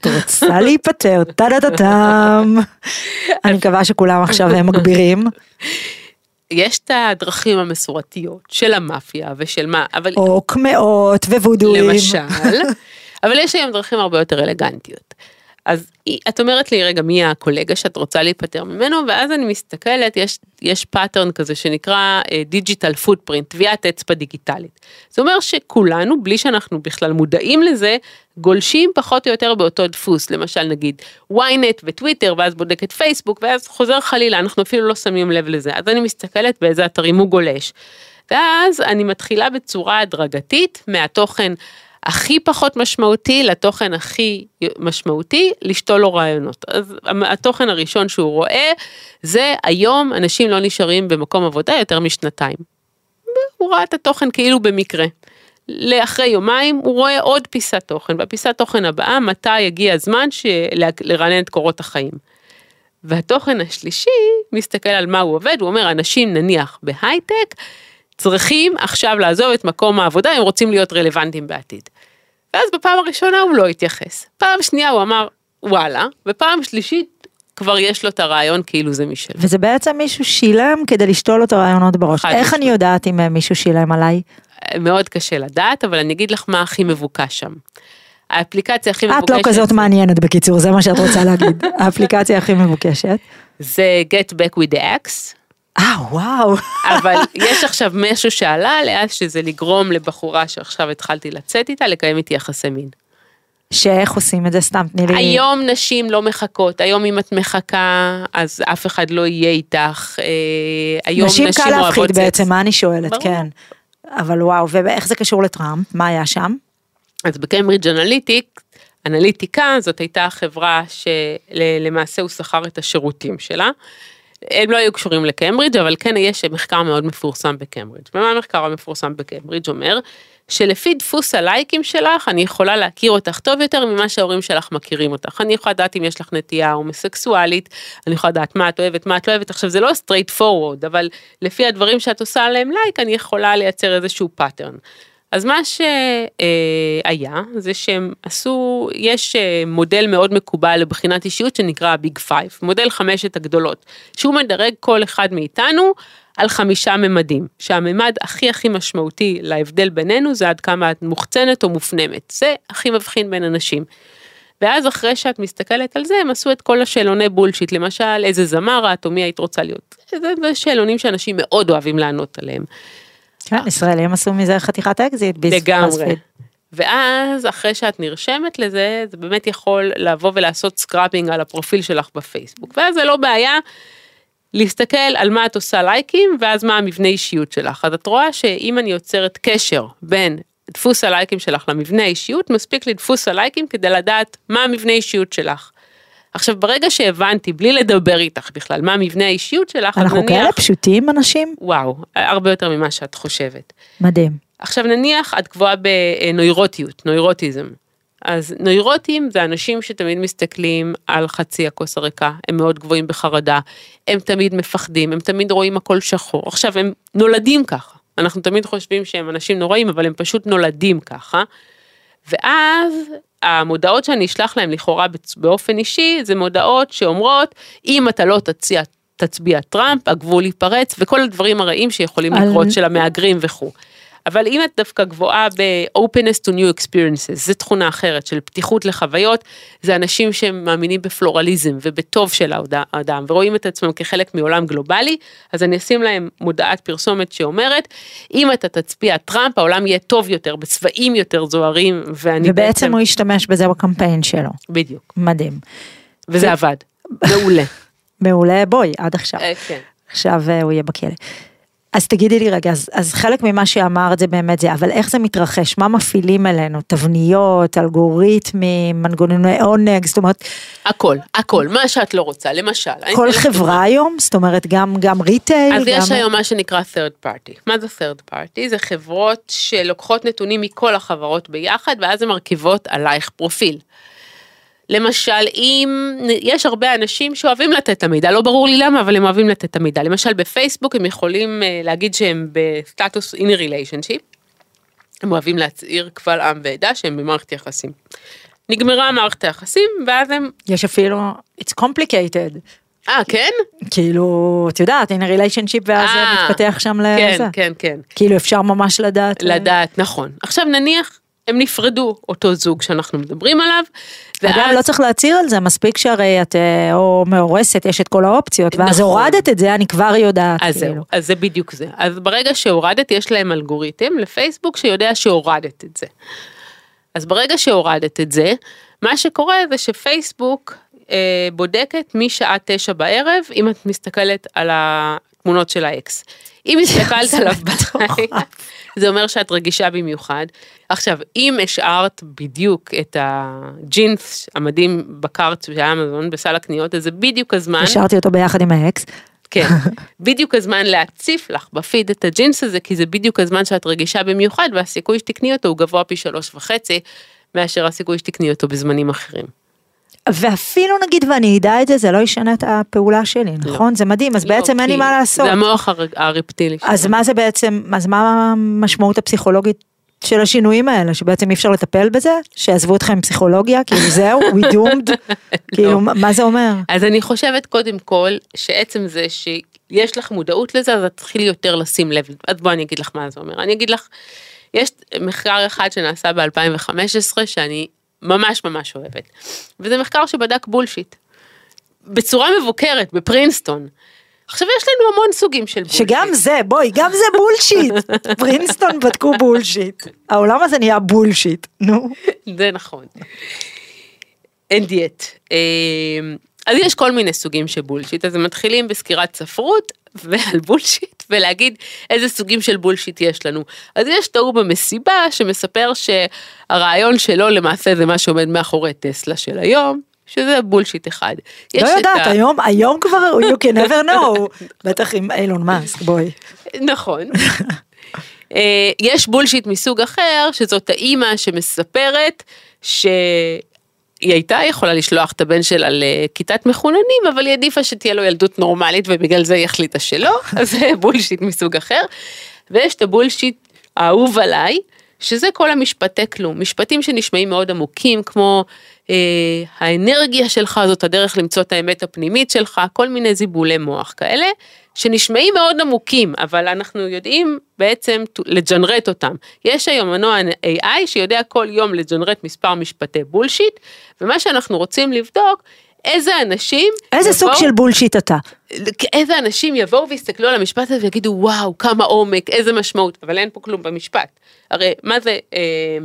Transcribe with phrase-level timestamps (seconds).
[0.01, 2.55] את רוצה להיפטר, טה דה דה טם.
[3.45, 5.23] אני מקווה שכולם עכשיו הם מגבירים.
[6.51, 10.13] יש את הדרכים המסורתיות של המאפיה ושל מה, אבל...
[10.17, 11.89] או קמעות ווודואים.
[11.89, 12.17] למשל,
[13.23, 15.13] אבל יש היום דרכים הרבה יותר אלגנטיות.
[15.65, 15.91] אז
[16.29, 20.85] את אומרת לי רגע מי הקולגה שאת רוצה להיפטר ממנו ואז אני מסתכלת יש יש
[20.85, 24.79] pattern כזה שנקרא digital footprint טביעת אצבע דיגיטלית.
[25.09, 27.97] זה אומר שכולנו בלי שאנחנו בכלל מודעים לזה
[28.37, 31.01] גולשים פחות או יותר באותו דפוס למשל נגיד
[31.33, 35.87] ynet וטוויטר ואז בודקת פייסבוק ואז חוזר חלילה אנחנו אפילו לא שמים לב לזה אז
[35.87, 37.73] אני מסתכלת באיזה אתרים הוא גולש.
[38.31, 41.53] ואז אני מתחילה בצורה הדרגתית מהתוכן
[42.05, 44.45] הכי פחות משמעותי לתוכן הכי
[44.79, 46.65] משמעותי, לשתול לו רעיונות.
[46.67, 46.95] אז
[47.25, 48.71] התוכן הראשון שהוא רואה,
[49.23, 52.57] זה היום אנשים לא נשארים במקום עבודה יותר משנתיים.
[53.57, 55.05] הוא ראה את התוכן כאילו במקרה.
[55.67, 60.29] לאחרי יומיים הוא רואה עוד פיסת תוכן, בפיסת תוכן הבאה מתי יגיע הזמן
[61.01, 62.11] לרענן את קורות החיים.
[63.03, 64.09] והתוכן השלישי
[64.51, 67.55] מסתכל על מה הוא עובד, הוא אומר אנשים נניח בהייטק
[68.17, 71.89] צריכים עכשיו לעזוב את מקום העבודה אם רוצים להיות רלוונטיים בעתיד.
[72.55, 74.25] ואז בפעם הראשונה הוא לא התייחס.
[74.37, 75.27] פעם שנייה הוא אמר
[75.63, 79.35] וואלה, ופעם שלישית כבר יש לו את הרעיון כאילו זה משלו.
[79.37, 82.25] וזה בעצם מישהו שילם כדי לשתול לו את הרעיונות בראש.
[82.25, 84.21] איך אני יודעת אם מישהו שילם עליי?
[84.79, 87.53] מאוד קשה לדעת, אבל אני אגיד לך מה הכי מבוקש שם.
[88.29, 89.23] האפליקציה הכי מבוקשת...
[89.23, 91.63] את לא כזאת מעניינת בקיצור, זה מה שאת רוצה להגיד.
[91.79, 93.17] האפליקציה הכי מבוקשת.
[93.59, 95.34] זה Get Back with the X.
[95.77, 96.55] אה, וואו.
[96.85, 102.33] אבל יש עכשיו משהו שעלה עליה, שזה לגרום לבחורה שעכשיו התחלתי לצאת איתה, לקיים איתי
[102.33, 102.89] יחסי מין.
[103.73, 105.15] שאיך עושים את זה סתם תני לי.
[105.15, 110.25] היום נשים לא מחכות, היום אם את מחכה אז אף אחד לא יהיה איתך, אה,
[111.05, 113.23] היום נשים, נשים קל להפחיד בעצם, מה אני שואלת, ברור.
[113.23, 113.47] כן.
[114.09, 115.87] אבל וואו, ואיך זה קשור לטראמפ?
[115.93, 116.55] מה היה שם?
[117.23, 118.61] אז בקיימברידג' אנליטיק,
[119.05, 123.69] אנליטיקה זאת הייתה חברה שלמעשה הוא שכר את השירותים שלה.
[124.51, 128.07] הם לא היו קשורים לקיימברידג' אבל כן יש מחקר מאוד מפורסם בקיימברידג'.
[128.15, 129.99] ומה המחקר המפורסם בקיימברידג' אומר?
[130.47, 135.41] שלפי דפוס הלייקים שלך אני יכולה להכיר אותך טוב יותר ממה שההורים שלך מכירים אותך.
[135.41, 137.69] אני יכולה לדעת אם יש לך נטייה הומוסקסואלית,
[138.07, 139.49] אני יכולה לדעת מה את אוהבת, מה את לא אוהבת.
[139.49, 141.09] עכשיו זה לא straight forward, אבל
[141.41, 144.77] לפי הדברים שאת עושה עליהם לייק אני יכולה לייצר איזשהו pattern.
[145.31, 152.19] אז מה שהיה זה שהם עשו, יש אה, מודל מאוד מקובל לבחינת אישיות שנקרא Big
[152.19, 153.85] Five, מודל חמשת הגדולות,
[154.17, 155.91] שהוא מדרג כל אחד מאיתנו
[156.37, 161.69] על חמישה ממדים, שהממד הכי הכי משמעותי להבדל בינינו זה עד כמה את מוחצנת או
[161.69, 163.85] מופנמת, זה הכי מבחין בין אנשים.
[164.61, 168.93] ואז אחרי שאת מסתכלת על זה הם עשו את כל השאלוני בולשיט למשל איזה זמר
[168.93, 169.95] את או מי היית רוצה להיות,
[170.41, 172.63] זה שאלונים שאנשים מאוד אוהבים לענות עליהם.
[173.45, 175.35] כן, ישראלים עשו מזה חתיכת אקזיט.
[175.45, 176.15] לגמרי.
[176.73, 182.73] ואז אחרי שאת נרשמת לזה, זה באמת יכול לבוא ולעשות scraping על הפרופיל שלך בפייסבוק.
[182.77, 183.59] ואז זה לא בעיה
[184.53, 187.85] להסתכל על מה את עושה לייקים, ואז מה המבנה אישיות שלך.
[187.85, 190.39] אז את רואה שאם אני יוצרת קשר בין
[190.71, 195.71] דפוס הלייקים שלך למבנה אישיות, מספיק לי דפוס הלייקים כדי לדעת מה המבנה אישיות שלך.
[196.35, 201.09] עכשיו ברגע שהבנתי בלי לדבר איתך בכלל מה מבנה האישיות שלך, אנחנו נניח, כאלה פשוטים
[201.09, 201.55] אנשים?
[201.61, 203.73] וואו, הרבה יותר ממה שאת חושבת.
[204.01, 204.31] מדהים.
[204.59, 207.67] עכשיו נניח את גבוהה בנוירוטיות, נוירוטיזם.
[208.25, 213.59] אז נוירוטים זה אנשים שתמיד מסתכלים על חצי הכוס הריקה, הם מאוד גבוהים בחרדה,
[214.07, 216.43] הם תמיד מפחדים, הם תמיד רואים הכל שחור.
[216.45, 221.43] עכשיו הם נולדים ככה, אנחנו תמיד חושבים שהם אנשים נוראים, אבל הם פשוט נולדים ככה.
[222.31, 222.93] ואז
[223.45, 225.05] המודעות שאני אשלח להם לכאורה
[225.37, 228.81] באופן אישי, זה מודעות שאומרות, אם אתה לא תציע,
[229.15, 233.71] תצביע טראמפ, הגבול ייפרץ, וכל הדברים הרעים שיכולים לקרות של המהגרים וכו'.
[234.25, 239.43] אבל אם את דווקא גבוהה ב-openness to new experiences, זו תכונה אחרת של פתיחות לחוויות,
[239.81, 242.53] זה אנשים שמאמינים בפלורליזם ובטוב של
[242.93, 245.17] האדם ורואים את עצמם כחלק מעולם גלובלי,
[245.53, 247.87] אז אני אשים להם מודעת פרסומת שאומרת,
[248.33, 252.91] אם אתה תצביע טראמפ העולם יהיה טוב יותר, בצבעים יותר זוהרים, ואני ובעצם בעצם...
[252.91, 254.49] הוא ישתמש בזה בקמפיין שלו.
[254.69, 255.13] בדיוק.
[255.17, 255.59] מדהים.
[256.29, 256.51] וזה ו...
[256.51, 256.75] עבד,
[257.29, 257.63] מעולה.
[258.21, 259.39] מעולה, בואי, עד עכשיו.
[259.39, 259.79] אה, כן.
[260.11, 261.09] עכשיו אה, הוא יהיה בכלא.
[261.95, 265.19] אז תגידי לי רגע, אז, אז חלק ממה שאמרת זה באמת זה, אבל איך זה
[265.19, 265.77] מתרחש?
[265.77, 266.79] מה מפעילים עלינו?
[266.87, 270.43] תבניות, אלגוריתמים, מנגנוני עונג, זאת אומרת...
[270.85, 272.91] הכל, הכל, מה שאת לא רוצה, למשל.
[273.15, 274.15] כל חברה היום?
[274.19, 275.73] זאת אומרת, גם, גם retail?
[275.73, 275.93] אז גם...
[275.97, 277.53] יש היום מה שנקרא third party.
[277.67, 278.69] מה זה third party?
[278.69, 283.77] זה חברות שלוקחות נתונים מכל החברות ביחד, ואז הן מרכיבות עלייך פרופיל.
[284.89, 285.89] למשל, אם
[286.41, 289.65] יש הרבה אנשים שאוהבים לתת את המידע, לא ברור לי למה, אבל הם אוהבים לתת
[289.65, 290.03] את המידע.
[290.03, 294.21] למשל בפייסבוק הם יכולים אה, להגיד שהם בסטטוס in a relationship,
[295.23, 297.91] הם אוהבים להצהיר קבל עם ועדה שהם במערכת יחסים.
[298.69, 300.49] נגמרה מערכת היחסים, ואז הם...
[300.69, 301.31] יש אפילו,
[301.61, 302.59] it's complicated.
[303.09, 303.49] אה, כן?
[303.91, 307.47] כאילו, את יודעת, in a relationship ואז זה אה, מתפתח שם כן, לזה.
[307.53, 307.99] כן, כן.
[308.09, 309.43] כאילו אפשר ממש לדעת.
[309.43, 310.31] אה, לדעת, נכון.
[310.43, 313.83] עכשיו נניח, הם נפרדו, אותו זוג שאנחנו מדברים עליו,
[314.45, 318.25] אגב, לא צריך להצהיר על זה, מספיק שהרי את אה, או מאורסת, יש את כל
[318.25, 319.11] האופציות, ואז נכון.
[319.11, 320.59] הורדת את זה, אני כבר יודעת.
[320.63, 320.93] אז כאילו.
[320.93, 321.87] זהו, אז זה בדיוק זה.
[321.97, 326.05] אז ברגע שהורדת, יש להם אלגוריתם לפייסבוק שיודע שהורדת את זה.
[327.15, 328.53] אז ברגע שהורדת את זה,
[329.01, 330.77] מה שקורה זה שפייסבוק
[331.11, 334.69] אה, בודקת משעה תשע בערב, אם את מסתכלת על
[335.45, 336.23] התמונות של האקס.
[336.65, 337.53] אם הסתכלת עליו.
[337.63, 338.41] בלילה,
[338.99, 340.45] זה אומר שאת רגישה במיוחד.
[340.89, 347.11] עכשיו, אם השארת בדיוק את הג'ינס המדהים ב cart של אמזון בסל הקניות, אז זה
[347.11, 347.79] בדיוק הזמן.
[347.83, 349.05] השארתי אותו ביחד עם האקס.
[349.51, 349.67] כן,
[350.19, 354.69] בדיוק הזמן להציף לך בפיד את הג'ינס הזה, כי זה בדיוק הזמן שאת רגישה במיוחד,
[354.73, 356.99] והסיכוי שתקני אותו הוא גבוה פי שלוש וחצי,
[357.55, 359.45] מאשר הסיכוי שתקני אותו בזמנים אחרים.
[360.29, 363.95] ואפילו נגיד ואני אדע את זה, זה לא ישנה את הפעולה שלי, נכון?
[363.95, 365.45] זה מדהים, אז בעצם לא, אין לי מה לעשות.
[365.45, 366.77] זה המוח הר- הרפטילי.
[366.83, 367.11] אז שלנו.
[367.11, 369.83] מה זה בעצם, אז מה המשמעות הפסיכולוגית
[370.23, 372.29] של השינויים האלה, שבעצם אי אפשר לטפל בזה?
[372.55, 373.83] שיעזבו אתכם עם פסיכולוגיה?
[373.83, 375.11] כאילו זהו, we doomed?
[375.75, 376.73] כאילו, מה מה זה אומר?
[376.89, 381.75] אז אני חושבת קודם כל, שעצם זה שיש לך מודעות לזה, אז את תתחילי יותר
[381.75, 382.25] לשים לב.
[382.47, 383.63] אז בואי אני אגיד לך מה זה אומר.
[383.63, 384.07] אני אגיד לך,
[384.73, 384.89] יש
[385.21, 387.87] מחקר אחד שנעשה ב-2015, שאני
[388.25, 389.29] ממש ממש אוהבת.
[389.79, 391.15] וזה מחקר שבדק בולשיט.
[392.07, 393.87] בצורה מבוקרת, בפרינסטון.
[394.47, 396.07] עכשיו יש לנו המון סוגים של בולשיט.
[396.07, 397.93] שגם זה, בואי, גם זה בולשיט.
[398.39, 400.03] פרינסטון בדקו בולשיט.
[400.29, 402.09] העולם הזה נהיה בולשיט, נו.
[402.57, 403.05] זה נכון.
[404.71, 405.23] אין דיאט.
[405.51, 405.57] אה,
[406.67, 409.91] אז יש כל מיני סוגים של בולשיט, אז הם מתחילים בסקירת ספרות
[410.23, 411.75] ועל בולשיט, ולהגיד
[412.09, 413.63] איזה סוגים של בולשיט יש לנו.
[413.95, 420.01] אז יש תיאור במסיבה שמספר שהרעיון שלו למעשה זה מה שעומד מאחורי טסלה של היום,
[420.25, 421.35] שזה בולשיט אחד.
[421.81, 424.65] לא יודעת, ה- היום, היום כבר, you can never know.
[424.83, 426.31] בטח עם אילון מאסק, בואי.
[426.81, 427.21] נכון.
[428.55, 432.43] אה, יש בולשיט מסוג אחר, שזאת האימא שמספרת
[434.25, 438.59] שהיא הייתה יכולה לשלוח את הבן שלה לכיתת מחוננים, אבל היא העדיפה שתהיה לו ילדות
[438.59, 442.01] נורמלית ובגלל זה היא החליטה שלא, אז זה בולשיט מסוג אחר.
[442.71, 443.55] ויש את הבולשיט
[443.97, 444.77] האהוב עליי,
[445.19, 448.65] שזה כל המשפטי כלום, משפטים שנשמעים מאוד עמוקים, כמו
[449.09, 449.15] אה,
[449.79, 454.45] האנרגיה שלך זאת הדרך למצוא את האמת הפנימית שלך, כל מיני זיבולי מוח כאלה,
[454.95, 459.35] שנשמעים מאוד עמוקים, אבל אנחנו יודעים בעצם לג'נרט אותם.
[459.65, 463.79] יש היום מנוע AI שיודע כל יום לג'נרט מספר משפטי בולשיט,
[464.21, 465.63] ומה שאנחנו רוצים לבדוק,
[466.05, 466.93] איזה אנשים...
[467.11, 468.37] איזה סוג יבואו- של bullshit אתה?
[469.13, 473.49] איזה אנשים יבואו ויסתכלו על המשפט הזה ויגידו וואו כמה עומק איזה משמעות אבל אין
[473.53, 474.39] פה כלום במשפט
[474.71, 475.97] הרי מה זה אה,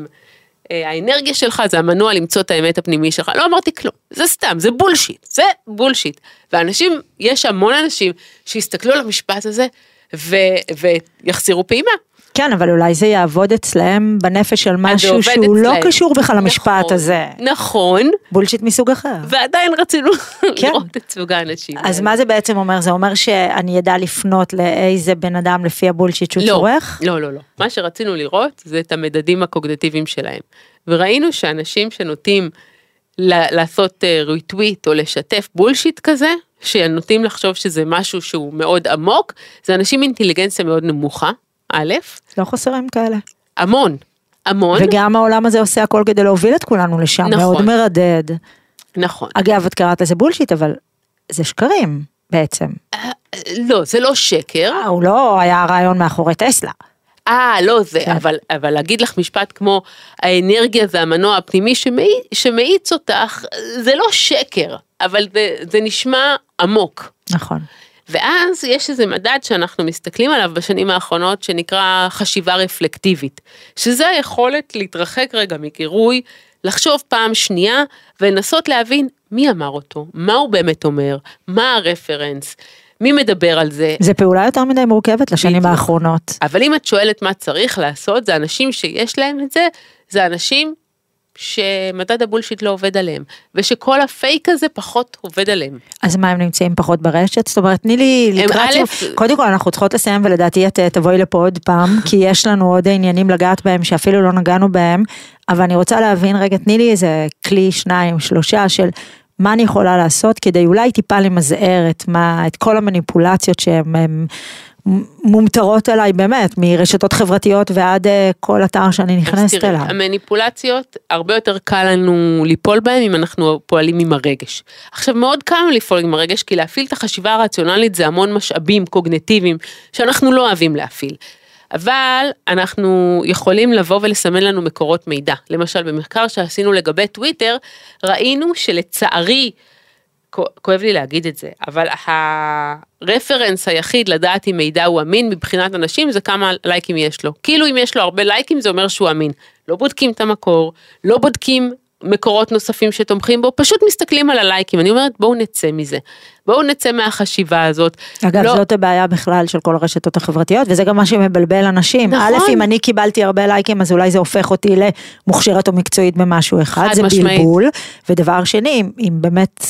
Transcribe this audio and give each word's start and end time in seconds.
האנרגיה 0.70 1.34
שלך 1.34 1.62
זה 1.70 1.78
המנוע 1.78 2.14
למצוא 2.14 2.42
את 2.42 2.50
האמת 2.50 2.78
הפנימי 2.78 3.12
שלך 3.12 3.30
לא 3.36 3.46
אמרתי 3.46 3.74
כלום 3.74 3.94
זה 4.10 4.26
סתם 4.26 4.54
זה 4.58 4.70
bullshit 4.70 5.26
זה 5.30 5.42
bullshit 5.66 6.20
ואנשים 6.52 7.00
יש 7.20 7.46
המון 7.46 7.74
אנשים 7.74 8.12
שיסתכלו 8.46 8.92
על 8.92 9.00
המשפט 9.00 9.46
הזה 9.46 9.66
ו, 10.16 10.36
ויחזירו 10.78 11.66
פעימה. 11.66 11.90
כן, 12.34 12.52
אבל 12.52 12.70
אולי 12.70 12.94
זה 12.94 13.06
יעבוד 13.06 13.52
אצלם 13.52 14.18
בנפש 14.22 14.68
זה 14.68 14.74
משהו 14.78 15.22
שהוא 15.22 15.56
לא 15.56 15.68
אצלהם. 15.68 15.82
קשור 15.82 16.14
בכלל 16.14 16.36
למשפט 16.36 16.68
נכון, 16.84 16.94
הזה. 16.94 17.26
נכון 17.38 18.10
bullshit 18.32 18.62
מסוג 18.62 18.90
אחר. 18.90 19.14
ועדיין 19.28 19.72
רצינו 19.78 20.10
כן. 20.56 20.68
לראות 20.68 20.96
את 20.96 21.10
סוג 21.10 21.32
האנשים. 21.32 21.78
אז 21.78 21.98
האלה. 21.98 22.10
מה 22.10 22.16
זה 22.16 22.24
בעצם 22.24 22.56
אומר? 22.56 22.80
זה 22.80 22.90
אומר 22.90 23.14
שאני 23.14 23.78
אדע 23.78 23.98
לפנות 23.98 24.52
לאיזה 24.52 25.14
בן 25.14 25.36
אדם 25.36 25.64
לפי 25.64 25.88
ה 25.88 25.93
bullshit 25.93 26.30
שהוא 26.30 26.42
לא, 26.42 26.48
צורך? 26.48 27.00
לא, 27.04 27.20
לא, 27.20 27.32
לא. 27.32 27.40
מה 27.58 27.70
שרצינו 27.70 28.14
לראות 28.16 28.62
זה 28.64 28.80
את 28.80 28.92
המדדים 28.92 29.42
הקוגנטיביים 29.42 30.06
שלהם. 30.06 30.40
וראינו 30.86 31.32
שאנשים 31.32 31.90
שנוטים 31.90 32.50
לעשות 33.18 34.04
retweet 34.26 34.86
או 34.86 34.94
לשתף 34.94 35.48
bullshit 35.54 36.00
כזה, 36.00 36.30
שנוטים 36.60 37.24
לחשוב 37.24 37.54
שזה 37.54 37.84
משהו 37.86 38.22
שהוא 38.22 38.54
מאוד 38.54 38.88
עמוק, 38.88 39.32
זה 39.64 39.74
אנשים 39.74 40.00
עם 40.00 40.02
אינטליגנציה 40.02 40.64
מאוד 40.64 40.84
נמוכה, 40.84 41.30
א', 41.72 41.94
לא 42.38 42.44
חסרים 42.44 42.88
כאלה. 42.88 43.16
המון, 43.56 43.96
המון, 44.46 44.78
וגם 44.82 45.16
העולם 45.16 45.46
הזה 45.46 45.60
עושה 45.60 45.82
הכל 45.82 46.02
כדי 46.06 46.24
להוביל 46.24 46.54
את 46.54 46.64
כולנו 46.64 46.98
לשם, 46.98 47.26
נכון. 47.26 47.38
מאוד 47.38 47.62
מרדד. 47.62 48.24
נכון. 48.96 49.28
אגב, 49.34 49.66
את 49.66 49.74
קראת 49.74 50.00
לזה 50.00 50.14
בולשיט, 50.14 50.52
אבל 50.52 50.74
זה 51.32 51.44
שקרים 51.44 52.02
בעצם. 52.30 52.66
לא, 53.68 53.84
זה 53.84 54.00
לא 54.00 54.14
שקר. 54.14 54.72
אה, 54.72 54.86
הוא 54.86 55.02
לא 55.02 55.40
היה 55.40 55.62
הרעיון 55.62 55.98
מאחורי 55.98 56.34
טסלה. 56.34 56.70
אה, 57.28 57.56
לא 57.62 57.82
זה, 57.82 58.00
כן. 58.04 58.10
אבל, 58.10 58.36
אבל 58.50 58.70
להגיד 58.70 59.00
לך 59.00 59.18
משפט 59.18 59.52
כמו 59.54 59.82
האנרגיה 60.22 60.86
זה 60.86 61.00
המנוע 61.00 61.36
הפנימי 61.36 61.74
שמאיץ, 61.74 62.24
שמאיץ 62.34 62.92
אותך, 62.92 63.44
זה 63.80 63.94
לא 63.94 64.04
שקר, 64.12 64.76
אבל 65.00 65.26
זה, 65.32 65.56
זה 65.70 65.80
נשמע 65.80 66.36
עמוק. 66.60 67.12
נכון. 67.30 67.58
ואז 68.10 68.64
יש 68.64 68.90
איזה 68.90 69.06
מדד 69.06 69.38
שאנחנו 69.42 69.84
מסתכלים 69.84 70.30
עליו 70.30 70.50
בשנים 70.54 70.90
האחרונות 70.90 71.42
שנקרא 71.42 72.06
חשיבה 72.10 72.54
רפלקטיבית, 72.54 73.40
שזה 73.76 74.08
היכולת 74.08 74.76
להתרחק 74.76 75.30
רגע 75.34 75.56
מגירוי, 75.58 76.22
לחשוב 76.64 77.02
פעם 77.08 77.34
שנייה 77.34 77.84
ולנסות 78.20 78.68
להבין 78.68 79.08
מי 79.32 79.50
אמר 79.50 79.68
אותו, 79.68 80.06
מה 80.14 80.34
הוא 80.34 80.48
באמת 80.48 80.84
אומר, 80.84 81.16
מה 81.48 81.74
הרפרנס. 81.74 82.56
מי 83.00 83.12
מדבר 83.12 83.58
על 83.58 83.70
זה? 83.70 83.96
זה 84.00 84.14
פעולה 84.14 84.44
יותר 84.44 84.64
מדי 84.64 84.84
מורכבת 84.84 85.32
לשנים 85.32 85.58
בדיוק. 85.58 85.66
האחרונות. 85.66 86.38
אבל 86.42 86.62
אם 86.62 86.74
את 86.74 86.84
שואלת 86.84 87.22
מה 87.22 87.34
צריך 87.34 87.78
לעשות, 87.78 88.26
זה 88.26 88.36
אנשים 88.36 88.72
שיש 88.72 89.18
להם 89.18 89.40
את 89.40 89.52
זה, 89.52 89.68
זה 90.08 90.26
אנשים 90.26 90.74
שמדד 91.40 92.22
הבולשיט 92.22 92.62
לא 92.62 92.70
עובד 92.70 92.96
עליהם, 92.96 93.22
ושכל 93.54 94.00
הפייק 94.00 94.48
הזה 94.48 94.66
פחות 94.72 95.16
עובד 95.20 95.50
עליהם. 95.50 95.78
אז 96.02 96.16
מה, 96.16 96.30
הם 96.30 96.38
נמצאים 96.38 96.74
פחות 96.74 97.02
ברשת? 97.02 97.48
זאת 97.48 97.58
אומרת, 97.58 97.82
תני 97.82 97.96
לי 97.96 98.30
לקראת 98.34 98.70
סיום. 98.86 99.14
קודם 99.14 99.36
כל, 99.36 99.46
אנחנו 99.46 99.70
צריכות 99.70 99.94
לסיים, 99.94 100.24
ולדעתי 100.24 100.66
את 100.66 100.78
אה, 100.78 100.90
תבואי 100.90 101.18
לפה 101.18 101.38
עוד 101.38 101.58
פעם, 101.64 101.88
כי 102.10 102.16
יש 102.16 102.46
לנו 102.46 102.74
עוד 102.74 102.88
עניינים 102.88 103.30
לגעת 103.30 103.64
בהם 103.64 103.84
שאפילו 103.84 104.22
לא 104.22 104.32
נגענו 104.32 104.72
בהם, 104.72 105.02
אבל 105.48 105.62
אני 105.62 105.76
רוצה 105.76 106.00
להבין 106.00 106.36
רגע, 106.36 106.56
תני 106.56 106.78
לי 106.78 106.90
איזה 106.90 107.26
כלי, 107.46 107.72
שניים, 107.72 108.18
שלושה 108.18 108.68
של 108.68 108.88
מה 109.38 109.52
אני 109.52 109.62
יכולה 109.62 109.96
לעשות 109.96 110.38
כדי 110.38 110.66
אולי 110.66 110.92
טיפה 110.92 111.20
למזער 111.20 111.90
את, 111.90 112.04
מה, 112.08 112.46
את 112.46 112.56
כל 112.56 112.76
המניפולציות 112.76 113.58
שהן 113.58 114.26
מומטרות 115.24 115.88
אליי 115.88 116.12
באמת, 116.12 116.50
מרשתות 116.58 117.12
חברתיות 117.12 117.70
ועד 117.74 118.06
אה, 118.06 118.30
כל 118.40 118.64
אתר 118.64 118.90
שאני 118.90 119.16
נכנסת 119.16 119.64
אליו. 119.64 119.80
המניפולציות, 119.80 120.96
הרבה 121.10 121.34
יותר 121.34 121.58
קל 121.64 121.84
לנו 121.92 122.44
ליפול 122.46 122.80
בהם 122.80 123.02
אם 123.02 123.14
אנחנו 123.14 123.60
פועלים 123.66 123.98
עם 123.98 124.12
הרגש. 124.12 124.62
עכשיו 124.92 125.14
מאוד 125.14 125.42
קל 125.42 125.56
לנו 125.62 125.70
לפעול 125.70 126.00
עם 126.00 126.14
הרגש, 126.14 126.42
כי 126.42 126.56
להפעיל 126.56 126.86
את 126.86 126.92
החשיבה 126.92 127.34
הרציונלית 127.34 127.94
זה 127.94 128.06
המון 128.06 128.32
משאבים 128.32 128.86
קוגנטיביים 128.86 129.58
שאנחנו 129.92 130.32
לא 130.32 130.46
אוהבים 130.46 130.76
להפעיל. 130.76 131.16
אבל 131.72 132.26
אנחנו 132.48 133.22
יכולים 133.24 133.72
לבוא 133.72 133.98
ולסמן 134.02 134.42
לנו 134.42 134.62
מקורות 134.62 135.06
מידע. 135.06 135.34
למשל 135.50 135.82
במחקר 135.82 136.28
שעשינו 136.28 136.72
לגבי 136.72 137.06
טוויטר, 137.06 137.56
ראינו 138.04 138.54
שלצערי, 138.54 139.50
כואב 140.30 140.80
לי 140.80 140.92
להגיד 140.92 141.26
את 141.26 141.36
זה, 141.36 141.48
אבל 141.68 141.86
הרפרנס 142.06 143.68
היחיד 143.68 144.08
לדעת 144.08 144.48
אם 144.48 144.56
מידע 144.56 144.84
הוא 144.84 145.00
אמין 145.00 145.28
מבחינת 145.28 145.74
אנשים 145.74 146.10
זה 146.10 146.20
כמה 146.20 146.52
לייקים 146.64 146.96
יש 146.96 147.24
לו. 147.24 147.32
כאילו 147.42 147.66
אם 147.66 147.76
יש 147.76 147.96
לו 147.96 148.02
הרבה 148.02 148.24
לייקים 148.24 148.60
זה 148.60 148.68
אומר 148.68 148.88
שהוא 148.88 149.10
אמין. 149.10 149.30
לא 149.68 149.76
בודקים 149.76 150.10
את 150.10 150.20
המקור, 150.20 150.72
לא 151.04 151.18
בודקים 151.18 151.72
מקורות 152.02 152.52
נוספים 152.52 152.92
שתומכים 152.92 153.42
בו, 153.42 153.52
פשוט 153.56 153.80
מסתכלים 153.86 154.30
על 154.30 154.38
הלייקים. 154.38 154.80
אני 154.80 154.90
אומרת 154.90 155.12
בואו 155.20 155.34
נצא 155.34 155.70
מזה. 155.72 155.98
בואו 156.46 156.62
נצא 156.62 156.92
מהחשיבה 156.92 157.64
הזאת. 157.64 157.96
אגב, 158.24 158.42
לא... 158.44 158.56
זאת 158.56 158.72
הבעיה 158.72 159.06
בכלל 159.06 159.46
של 159.46 159.60
כל 159.60 159.74
הרשתות 159.74 160.16
החברתיות, 160.16 160.66
וזה 160.70 160.84
גם 160.84 160.96
מה 160.96 161.06
שמבלבל 161.06 161.64
אנשים. 161.64 162.10
נכון. 162.10 162.34
א', 162.34 162.52
אם 162.52 162.62
אני 162.62 162.78
קיבלתי 162.78 163.24
הרבה 163.24 163.46
לייקים, 163.46 163.80
אז 163.80 163.92
אולי 163.92 164.10
זה 164.10 164.18
הופך 164.18 164.50
אותי 164.50 164.76
למוכשרת 164.76 165.68
או 165.68 165.72
מקצועית 165.72 166.16
במשהו 166.16 166.62
אחד, 166.62 166.88
זה 166.92 167.02
משמעית. 167.02 167.38
בלבול. 167.38 167.68
ודבר 168.08 168.44
שני, 168.44 168.82
אם 168.98 169.12
באמת 169.20 169.66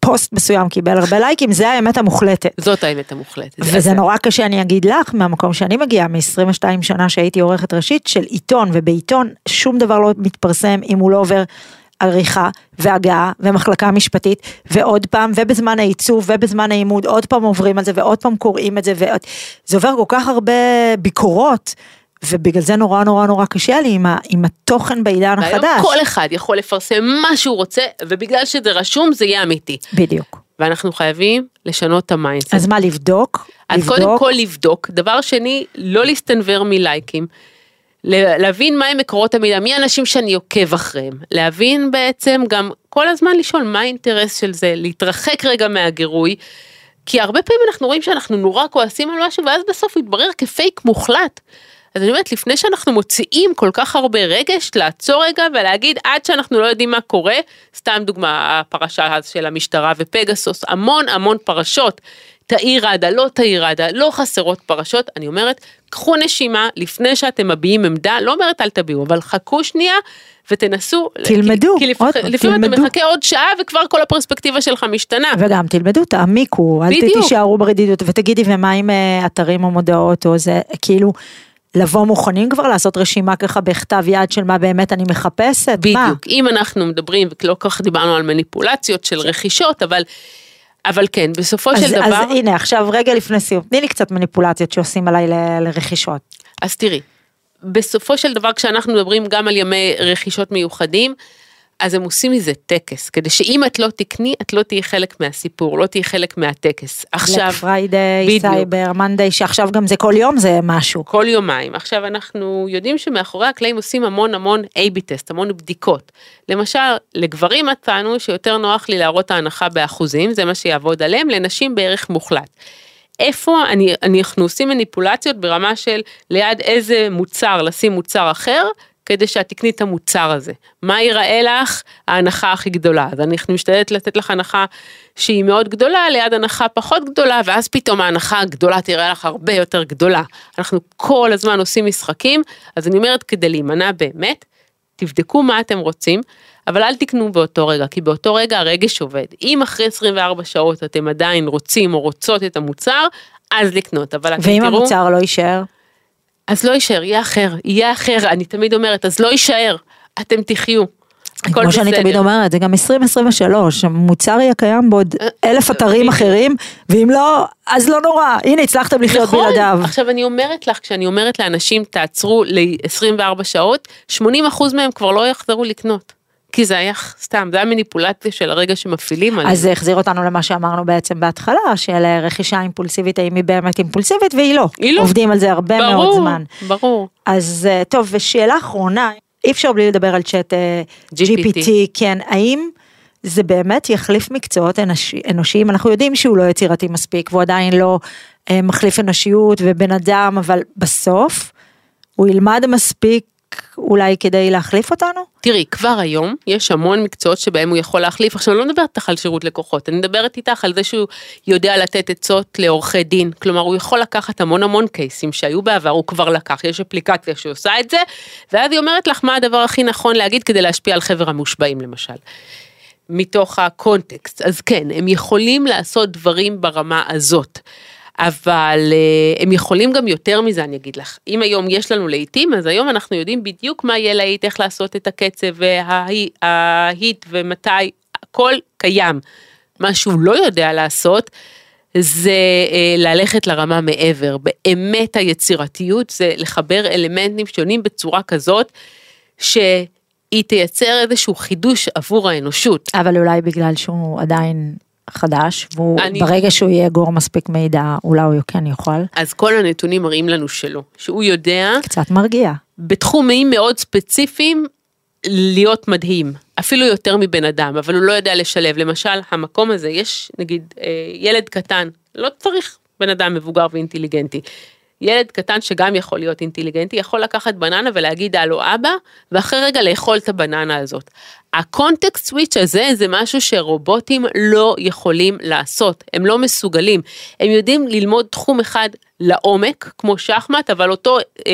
פוסט 0.00 0.32
מסוים 0.32 0.68
קיבל 0.68 0.98
הרבה 0.98 1.18
לייקים, 1.18 1.52
זה 1.52 1.68
האמת 1.68 1.98
המוחלטת. 1.98 2.50
זאת 2.60 2.84
האמת 2.84 3.12
המוחלטת. 3.12 3.56
וזה 3.58 3.80
זה. 3.80 3.92
נורא 3.92 4.16
קשה, 4.16 4.46
אני 4.46 4.62
אגיד 4.62 4.84
לך, 4.84 5.14
מהמקום 5.14 5.52
שאני 5.52 5.76
מגיעה, 5.76 6.08
מ-22 6.08 6.82
שנה 6.82 7.08
שהייתי 7.08 7.40
עורכת 7.40 7.74
ראשית 7.74 8.06
של 8.06 8.22
עיתון, 8.22 8.70
ובעיתון 8.72 9.28
שום 9.48 9.78
דבר 9.78 9.98
לא 9.98 10.10
מתפרסם 10.16 10.80
אם 10.88 10.98
הוא 10.98 11.10
לא 11.10 11.16
עובר 11.16 11.42
עריכה 12.02 12.50
והגהה 12.78 13.32
ומחלקה 13.40 13.90
משפטית 13.90 14.38
ועוד 14.70 15.06
פעם 15.06 15.32
ובזמן 15.34 15.78
העיצוב 15.78 16.24
ובזמן 16.26 16.72
העימוד 16.72 17.06
עוד 17.06 17.26
פעם 17.26 17.42
עוברים 17.42 17.78
על 17.78 17.84
זה 17.84 17.92
ועוד 17.94 18.18
פעם 18.18 18.36
קוראים 18.36 18.78
את 18.78 18.84
זה 18.84 18.92
ועוד 18.96 19.20
זה 19.64 19.76
עובר 19.76 19.94
כל 19.96 20.04
כך 20.08 20.28
הרבה 20.28 20.52
ביקורות 20.98 21.74
ובגלל 22.26 22.62
זה 22.62 22.76
נורא 22.76 23.04
נורא 23.04 23.26
נורא 23.26 23.46
קשה 23.46 23.80
לי 23.80 23.94
עם, 23.94 24.06
ה, 24.06 24.16
עם 24.28 24.44
התוכן 24.44 25.04
בעידן 25.04 25.38
החדש. 25.38 25.62
והיום 25.62 25.82
כל 25.82 26.02
אחד 26.02 26.28
יכול 26.30 26.56
לפרסם 26.56 27.04
מה 27.04 27.36
שהוא 27.36 27.56
רוצה, 27.56 27.82
ובגלל 28.02 28.44
שזה 28.44 28.72
רשום 28.72 29.12
זה 29.12 29.24
יהיה 29.24 29.42
אמיתי. 29.42 29.78
בדיוק. 29.94 30.42
ואנחנו 30.58 30.92
חייבים 30.92 31.46
לשנות 31.66 32.06
את 32.06 32.12
ה 32.12 32.17
mindset. 32.17 32.54
אז 32.54 32.66
מה, 32.66 32.80
לבדוק? 32.80 33.50
אז 33.68 33.80
לבדוק? 33.80 33.98
קודם 33.98 34.18
כל 34.18 34.32
לבדוק. 34.34 34.90
דבר 34.90 35.20
שני, 35.20 35.64
לא 35.74 36.04
להסתנוור 36.04 36.62
מלייקים. 36.64 37.26
להבין 38.04 38.78
מהם 38.78 38.96
מקורות 38.96 39.34
המידע, 39.34 39.60
מי 39.60 39.74
האנשים 39.74 40.06
שאני 40.06 40.34
עוקב 40.34 40.74
אחריהם, 40.74 41.12
להבין 41.30 41.90
בעצם 41.90 42.42
גם 42.48 42.70
כל 42.88 43.08
הזמן 43.08 43.36
לשאול 43.38 43.62
מה 43.62 43.80
האינטרס 43.80 44.40
של 44.40 44.52
זה, 44.52 44.72
להתרחק 44.76 45.44
רגע 45.44 45.68
מהגירוי, 45.68 46.36
כי 47.06 47.20
הרבה 47.20 47.42
פעמים 47.42 47.60
אנחנו 47.68 47.86
רואים 47.86 48.02
שאנחנו 48.02 48.36
נורא 48.36 48.64
כועסים 48.70 49.10
על 49.10 49.16
משהו 49.26 49.44
ואז 49.44 49.62
בסוף 49.68 49.96
יתברר 49.96 50.28
כפייק 50.38 50.80
מוחלט. 50.84 51.40
אז 51.94 52.02
אני 52.02 52.10
אומרת, 52.10 52.32
לפני 52.32 52.56
שאנחנו 52.56 52.92
מוציאים 52.92 53.54
כל 53.54 53.70
כך 53.72 53.96
הרבה 53.96 54.18
רגש, 54.24 54.70
לעצור 54.74 55.24
רגע 55.24 55.44
ולהגיד 55.54 55.98
עד 56.04 56.24
שאנחנו 56.24 56.60
לא 56.60 56.66
יודעים 56.66 56.90
מה 56.90 57.00
קורה, 57.00 57.36
סתם 57.76 58.02
דוגמה, 58.04 58.60
הפרשה 58.60 59.22
של 59.22 59.46
המשטרה 59.46 59.92
ופגסוס, 59.96 60.64
המון 60.68 61.08
המון 61.08 61.36
פרשות, 61.44 62.00
תאיר 62.46 62.88
עדה, 62.88 63.10
לא 63.10 63.26
תאיר 63.34 63.64
עדה, 63.66 63.86
לא 63.92 64.08
חסרות 64.12 64.60
פרשות, 64.60 65.10
אני 65.16 65.26
אומרת, 65.26 65.60
קחו 65.90 66.16
נשימה 66.16 66.68
לפני 66.76 67.16
שאתם 67.16 67.48
מביעים 67.48 67.84
עמדה, 67.84 68.20
לא 68.20 68.32
אומרת 68.32 68.60
אל 68.60 68.70
תביעו, 68.70 69.04
אבל 69.04 69.20
חכו 69.20 69.64
שנייה 69.64 69.94
ותנסו. 70.50 71.08
תלמדו, 71.24 71.74
כי, 71.78 71.94
כי 71.94 72.04
עוד, 72.04 72.16
לפעמים 72.24 72.64
אתה 72.64 72.82
מחכה 72.82 73.04
עוד 73.04 73.22
שעה 73.22 73.48
וכבר 73.60 73.80
כל 73.90 74.02
הפרספקטיבה 74.02 74.60
שלך 74.60 74.84
משתנה. 74.90 75.28
וגם 75.38 75.66
תלמדו, 75.66 76.04
תעמיקו, 76.04 76.84
אל 76.84 77.00
תישארו 77.00 77.58
ברדידות 77.58 78.02
ותגידי 78.06 78.42
ומה 78.46 78.70
עם 78.70 78.90
אה, 78.90 79.26
אתרים 79.26 79.64
או 79.64 79.70
מודעות 79.70 80.26
או 80.26 80.38
זה, 80.38 80.60
כאילו. 80.82 81.12
לבוא 81.74 82.06
מוכנים 82.06 82.48
כבר 82.48 82.68
לעשות 82.68 82.96
רשימה 82.96 83.36
ככה 83.36 83.60
בכתב 83.60 84.04
יד 84.06 84.32
של 84.32 84.44
מה 84.44 84.58
באמת 84.58 84.92
אני 84.92 85.04
מחפשת? 85.10 85.78
בדיוק, 85.78 85.96
מה? 85.96 86.12
אם 86.28 86.48
אנחנו 86.48 86.86
מדברים, 86.86 87.28
ולא 87.42 87.54
כל 87.58 87.70
כך 87.70 87.80
דיברנו 87.80 88.14
על 88.14 88.22
מניפולציות 88.22 89.04
של 89.04 89.20
רכישות, 89.20 89.82
אבל, 89.82 90.02
אבל 90.86 91.06
כן, 91.12 91.32
בסופו 91.36 91.70
אז, 91.70 91.80
של 91.80 91.90
דבר... 91.90 92.04
אז 92.04 92.30
הנה, 92.30 92.54
עכשיו 92.54 92.88
רגע 92.92 93.14
לפני 93.14 93.40
סיום, 93.40 93.62
תני 93.70 93.80
לי 93.80 93.88
קצת 93.88 94.10
מניפולציות 94.10 94.72
שעושים 94.72 95.08
עליי 95.08 95.28
ל, 95.28 95.32
לרכישות. 95.60 96.20
אז 96.62 96.76
תראי, 96.76 97.00
בסופו 97.62 98.18
של 98.18 98.34
דבר 98.34 98.52
כשאנחנו 98.52 98.94
מדברים 98.94 99.26
גם 99.26 99.48
על 99.48 99.56
ימי 99.56 99.94
רכישות 99.98 100.52
מיוחדים, 100.52 101.14
אז 101.82 101.94
הם 101.94 102.02
עושים 102.02 102.32
מזה 102.32 102.52
טקס, 102.66 103.10
כדי 103.10 103.30
שאם 103.30 103.60
את 103.66 103.78
לא 103.78 103.88
תקני, 103.96 104.34
את 104.42 104.52
לא 104.52 104.62
תהיי 104.62 104.82
חלק 104.82 105.20
מהסיפור, 105.20 105.78
לא 105.78 105.86
תהיי 105.86 106.04
חלק 106.04 106.36
מהטקס. 106.36 107.06
עכשיו, 107.12 107.46
Black 107.46 107.60
Friday, 107.60 108.40
Cyber, 108.40 108.92
Monday, 108.94 109.30
שעכשיו 109.30 109.68
גם 109.72 109.86
זה 109.86 109.96
כל 109.96 110.14
יום 110.16 110.36
זה 110.36 110.58
משהו. 110.62 111.04
כל 111.04 111.24
יומיים. 111.28 111.74
עכשיו 111.74 112.06
אנחנו 112.06 112.66
יודעים 112.68 112.98
שמאחורי 112.98 113.46
הקלעים 113.46 113.76
עושים 113.76 114.04
המון 114.04 114.34
המון 114.34 114.62
A-B 114.64 115.00
test, 115.06 115.30
המון 115.30 115.56
בדיקות. 115.56 116.12
למשל, 116.48 116.78
לגברים 117.14 117.66
מצאנו 117.66 118.20
שיותר 118.20 118.56
נוח 118.56 118.88
לי 118.88 118.98
להראות 118.98 119.30
ההנחה 119.30 119.68
באחוזים, 119.68 120.32
זה 120.32 120.44
מה 120.44 120.54
שיעבוד 120.54 121.02
עליהם, 121.02 121.28
לנשים 121.30 121.74
בערך 121.74 122.10
מוחלט. 122.10 122.50
איפה 123.18 123.64
אני, 123.68 123.94
אנחנו 124.02 124.42
עושים 124.42 124.68
מניפולציות 124.68 125.36
ברמה 125.36 125.76
של 125.76 126.00
ליד 126.30 126.60
איזה 126.60 127.08
מוצר 127.10 127.62
לשים 127.62 127.92
מוצר 127.92 128.30
אחר, 128.30 128.66
כדי 129.06 129.26
שאת 129.26 129.48
תקני 129.48 129.70
את 129.70 129.80
המוצר 129.80 130.30
הזה. 130.30 130.52
מה 130.82 131.00
ייראה 131.00 131.42
לך 131.42 131.82
ההנחה 132.08 132.52
הכי 132.52 132.70
גדולה? 132.70 133.08
אז 133.12 133.20
אני 133.20 133.36
משתדלת 133.48 133.90
לתת 133.90 134.16
לך 134.16 134.30
הנחה 134.30 134.64
שהיא 135.16 135.44
מאוד 135.44 135.68
גדולה 135.68 136.10
ליד 136.10 136.34
הנחה 136.34 136.68
פחות 136.68 137.04
גדולה, 137.04 137.40
ואז 137.44 137.68
פתאום 137.68 138.00
ההנחה 138.00 138.40
הגדולה 138.40 138.80
תראה 138.80 139.10
לך 139.10 139.24
הרבה 139.24 139.52
יותר 139.52 139.82
גדולה. 139.82 140.22
אנחנו 140.58 140.80
כל 140.96 141.30
הזמן 141.32 141.58
עושים 141.58 141.86
משחקים, 141.86 142.42
אז 142.76 142.88
אני 142.88 142.96
אומרת 142.96 143.22
כדי 143.22 143.48
להימנע 143.48 143.92
באמת, 143.92 144.44
תבדקו 144.96 145.42
מה 145.42 145.60
אתם 145.60 145.78
רוצים, 145.78 146.20
אבל 146.66 146.82
אל 146.82 146.96
תקנו 146.96 147.32
באותו 147.32 147.66
רגע, 147.66 147.86
כי 147.86 148.00
באותו 148.00 148.34
רגע 148.34 148.58
הרגש 148.58 149.00
עובד. 149.00 149.26
אם 149.42 149.62
אחרי 149.62 149.86
24 149.86 150.44
שעות 150.44 150.84
אתם 150.84 151.08
עדיין 151.08 151.48
רוצים 151.48 151.94
או 151.94 152.00
רוצות 152.00 152.42
את 152.42 152.56
המוצר, 152.56 153.06
אז 153.50 153.74
לקנות, 153.74 154.14
אבל 154.14 154.34
אתם 154.34 154.42
תראו... 154.42 154.54
ואם 154.54 154.64
המוצר 154.64 155.10
לא 155.10 155.16
יישאר? 155.16 155.62
אז 156.48 156.64
לא 156.64 156.72
יישאר, 156.72 157.02
יהיה 157.02 157.20
אחר, 157.20 157.54
יהיה 157.64 157.92
אחר, 157.92 158.18
אני 158.22 158.44
תמיד 158.44 158.74
אומרת, 158.74 159.04
אז 159.04 159.18
לא 159.18 159.28
יישאר, 159.28 159.76
אתם 160.20 160.42
תחיו. 160.42 160.84
כמו 161.42 161.72
שאני 161.72 161.92
תמיד 161.92 162.16
אומרת, 162.16 162.52
זה 162.52 162.58
גם 162.58 162.72
2023, 162.72 163.84
המוצר 163.84 164.38
יהיה 164.40 164.54
קיים 164.54 164.90
בעוד 164.90 165.14
אה, 165.20 165.28
אלף 165.44 165.70
אתרים 165.70 166.08
אחרים, 166.08 166.56
ואם 166.88 167.10
לא, 167.10 167.44
אז 167.66 167.88
לא 167.88 168.00
נורא, 168.00 168.38
הנה 168.44 168.62
הצלחתם 168.62 169.02
לחיות 169.02 169.22
נכון. 169.22 169.38
בלעדיו. 169.38 169.80
עכשיו 169.84 170.10
אני 170.10 170.24
אומרת 170.24 170.66
לך, 170.66 170.78
כשאני 170.82 171.06
אומרת 171.06 171.38
לאנשים 171.38 171.84
תעצרו 171.84 172.44
ל-24 172.46 173.44
שעות, 173.44 173.88
80% 174.12 174.22
מהם 174.74 174.90
כבר 174.92 175.10
לא 175.10 175.28
יחזרו 175.28 175.64
לקנות. 175.64 176.12
כי 176.52 176.64
זה 176.64 176.78
היה 176.78 176.92
סתם, 177.22 177.48
זה 177.52 177.56
היה 177.56 177.66
מניפולציה 177.66 178.32
של 178.32 178.50
הרגע 178.50 178.76
שמפעילים 178.76 179.38
עליהם. 179.38 179.52
אז 179.52 179.60
זה 179.60 179.72
החזיר 179.72 179.96
אותנו 179.96 180.22
למה 180.22 180.42
שאמרנו 180.42 180.84
בעצם 180.84 181.20
בהתחלה, 181.20 181.76
של 181.76 182.04
רכישה 182.22 182.60
אימפולסיבית, 182.60 183.18
האם 183.18 183.34
היא 183.34 183.44
באמת 183.44 183.78
אימפולסיבית, 183.78 184.34
והיא 184.34 184.54
לא. 184.54 184.68
היא 184.78 184.92
לא. 184.92 185.02
עובדים 185.02 185.30
על 185.30 185.38
זה 185.38 185.52
הרבה 185.52 185.78
ברור, 185.78 185.92
מאוד 185.92 186.14
זמן. 186.14 186.42
ברור, 186.62 186.78
ברור. 186.80 187.08
אז 187.26 187.68
אה, 187.70 187.82
טוב, 187.84 188.08
ושאלה 188.10 188.58
אחרונה, 188.58 189.10
אי 189.44 189.50
אפשר 189.50 189.72
בלי 189.72 189.88
לדבר 189.88 190.14
על 190.14 190.22
צ'אט 190.22 190.52
אה, 190.52 190.82
GPT. 191.14 191.18
GPT, 191.18 191.68
כן, 191.94 192.18
האם 192.26 192.68
זה 193.22 193.42
באמת 193.42 193.90
יחליף 193.90 194.30
מקצועות 194.30 194.78
אנושי, 194.78 195.20
אנושיים? 195.30 195.70
אנחנו 195.70 195.90
יודעים 195.90 196.16
שהוא 196.16 196.36
לא 196.36 196.42
יצירתי 196.42 196.88
מספיק, 196.88 197.28
והוא 197.32 197.42
עדיין 197.42 197.78
לא 197.78 197.98
אה, 198.50 198.62
מחליף 198.62 198.98
אנושיות 198.98 199.58
ובן 199.64 199.92
אדם, 199.92 200.38
אבל 200.38 200.60
בסוף 200.76 201.52
הוא 202.16 202.28
ילמד 202.28 202.64
מספיק 202.68 203.24
אולי 203.78 204.16
כדי 204.20 204.50
להחליף 204.50 204.90
אותנו? 204.90 205.20
תראי, 205.40 205.64
כבר 205.70 205.96
היום 205.98 206.34
יש 206.46 206.70
המון 206.70 207.02
מקצועות 207.02 207.38
שבהם 207.38 207.70
הוא 207.70 207.76
יכול 207.78 208.00
להחליף. 208.00 208.34
עכשיו, 208.34 208.54
אני 208.54 208.58
לא 208.58 208.66
מדברת 208.66 208.88
איתך 208.88 209.08
על 209.08 209.16
שירות 209.16 209.44
לקוחות, 209.44 209.88
אני 209.88 209.96
מדברת 209.96 210.36
איתך 210.36 210.64
על 210.64 210.74
זה 210.74 210.84
שהוא 210.84 211.06
יודע 211.46 211.76
לתת 211.76 212.10
עצות 212.10 212.58
לעורכי 212.58 213.04
דין. 213.04 213.32
כלומר, 213.32 213.60
הוא 213.60 213.76
יכול 213.76 214.00
לקחת 214.00 214.40
המון 214.40 214.62
המון 214.62 214.86
קייסים 214.86 215.32
שהיו 215.32 215.62
בעבר, 215.62 215.90
הוא 215.90 216.06
כבר 216.06 216.28
לקח, 216.28 216.64
יש 216.64 216.80
אפליקציה 216.80 217.36
שעושה 217.36 217.80
את 217.80 217.90
זה, 217.90 217.98
ואז 218.52 218.70
היא 218.70 218.78
אומרת 218.78 219.06
לך 219.06 219.24
מה 219.24 219.36
הדבר 219.36 219.56
הכי 219.56 219.82
נכון 219.82 220.16
להגיד 220.16 220.42
כדי 220.42 220.62
להשפיע 220.62 220.94
על 220.94 221.00
חבר 221.00 221.30
המושבעים 221.30 221.80
למשל. 221.80 222.14
מתוך 223.08 223.58
הקונטקסט, 223.58 224.42
אז 224.42 224.60
כן, 224.60 224.88
הם 224.94 225.08
יכולים 225.08 225.66
לעשות 225.66 226.10
דברים 226.10 226.60
ברמה 226.60 227.02
הזאת. 227.08 227.58
אבל 228.18 228.92
uh, 228.92 229.42
הם 229.42 229.52
יכולים 229.52 229.92
גם 229.92 230.08
יותר 230.08 230.40
מזה, 230.40 230.64
אני 230.64 230.76
אגיד 230.76 230.96
לך. 230.96 231.18
אם 231.28 231.42
היום 231.42 231.66
יש 231.70 231.92
לנו 231.92 232.08
להיטים, 232.08 232.54
אז 232.54 232.66
היום 232.66 232.88
אנחנו 232.88 233.16
יודעים 233.16 233.42
בדיוק 233.42 233.84
מה 233.84 233.98
יהיה 233.98 234.14
להיט, 234.14 234.44
איך 234.44 234.60
לעשות 234.60 234.96
את 234.96 235.06
הקצב 235.06 235.46
וההיט 235.54 237.26
ומתי, 237.28 237.90
הכל 238.22 238.52
קיים. 238.76 239.20
מה 239.80 239.94
שהוא 239.94 240.20
לא 240.20 240.44
יודע 240.44 240.72
לעשות, 240.72 241.30
זה 241.98 242.30
uh, 242.68 243.00
ללכת 243.00 243.46
לרמה 243.46 243.80
מעבר. 243.80 244.36
באמת 244.38 245.16
היצירתיות 245.16 246.10
זה 246.10 246.32
לחבר 246.36 246.86
אלמנטים 246.86 247.46
שונים 247.46 247.82
בצורה 247.82 248.22
כזאת, 248.22 248.72
שהיא 249.38 250.42
תייצר 250.46 251.00
איזשהו 251.02 251.34
חידוש 251.34 251.88
עבור 251.94 252.28
האנושות. 252.28 252.90
אבל 252.94 253.16
אולי 253.16 253.42
בגלל 253.42 253.76
שהוא 253.76 254.20
עדיין 254.20 254.74
חדש, 255.10 255.68
והוא 255.76 256.00
אני... 256.00 256.20
ברגע 256.20 256.50
שהוא 256.50 256.70
יהיה 256.70 256.88
גור 256.88 257.12
מספיק 257.12 257.48
מידע, 257.48 257.96
אולי 258.04 258.22
הוא 258.22 258.42
כן 258.46 258.66
יוכל. 258.66 259.00
אז 259.16 259.32
כל 259.32 259.56
הנתונים 259.56 260.02
מראים 260.02 260.28
לנו 260.28 260.48
שלא, 260.48 260.82
שהוא 260.96 261.22
יודע... 261.22 261.72
קצת 261.82 262.10
מרגיע. 262.10 262.52
בתחומים 262.78 263.50
מאוד 263.50 263.78
ספציפיים, 263.78 264.66
להיות 265.26 265.88
מדהים, 265.88 266.32
אפילו 266.58 266.86
יותר 266.86 267.16
מבן 267.16 267.44
אדם, 267.44 267.76
אבל 267.76 267.94
הוא 267.94 268.02
לא 268.02 268.12
יודע 268.12 268.34
לשלב. 268.34 268.78
למשל, 268.78 269.20
המקום 269.30 269.70
הזה, 269.70 269.88
יש 269.88 270.30
נגיד 270.38 270.74
אה, 270.80 270.86
ילד 271.14 271.48
קטן, 271.48 271.88
לא 272.14 272.28
צריך 272.38 272.78
בן 273.00 273.08
אדם 273.08 273.34
מבוגר 273.34 273.66
ואינטליגנטי. 273.72 274.40
ילד 275.02 275.30
קטן 275.30 275.60
שגם 275.60 275.94
יכול 275.94 276.18
להיות 276.18 276.40
אינטליגנטי, 276.40 276.96
יכול 276.96 277.20
לקחת 277.20 277.54
בננה 277.54 277.90
ולהגיד 277.94 278.36
הלו 278.36 278.60
אבא, 278.62 278.90
ואחרי 279.32 279.60
רגע 279.60 279.82
לאכול 279.82 280.16
את 280.16 280.28
הבננה 280.28 280.76
הזאת. 280.76 281.10
הקונטקסט 281.52 282.26
סוויץ' 282.26 282.56
הזה 282.56 282.88
זה 282.94 283.06
משהו 283.08 283.40
שרובוטים 283.40 284.26
לא 284.34 284.76
יכולים 284.78 285.38
לעשות, 285.40 286.04
הם 286.12 286.26
לא 286.26 286.38
מסוגלים. 286.38 287.00
הם 287.40 287.50
יודעים 287.50 287.88
ללמוד 287.88 288.26
תחום 288.30 288.60
אחד 288.60 288.88
לעומק, 289.20 289.92
כמו 289.98 290.18
שחמט, 290.18 290.70
אבל 290.70 290.90
אותו 290.90 291.18
אה, 291.46 291.52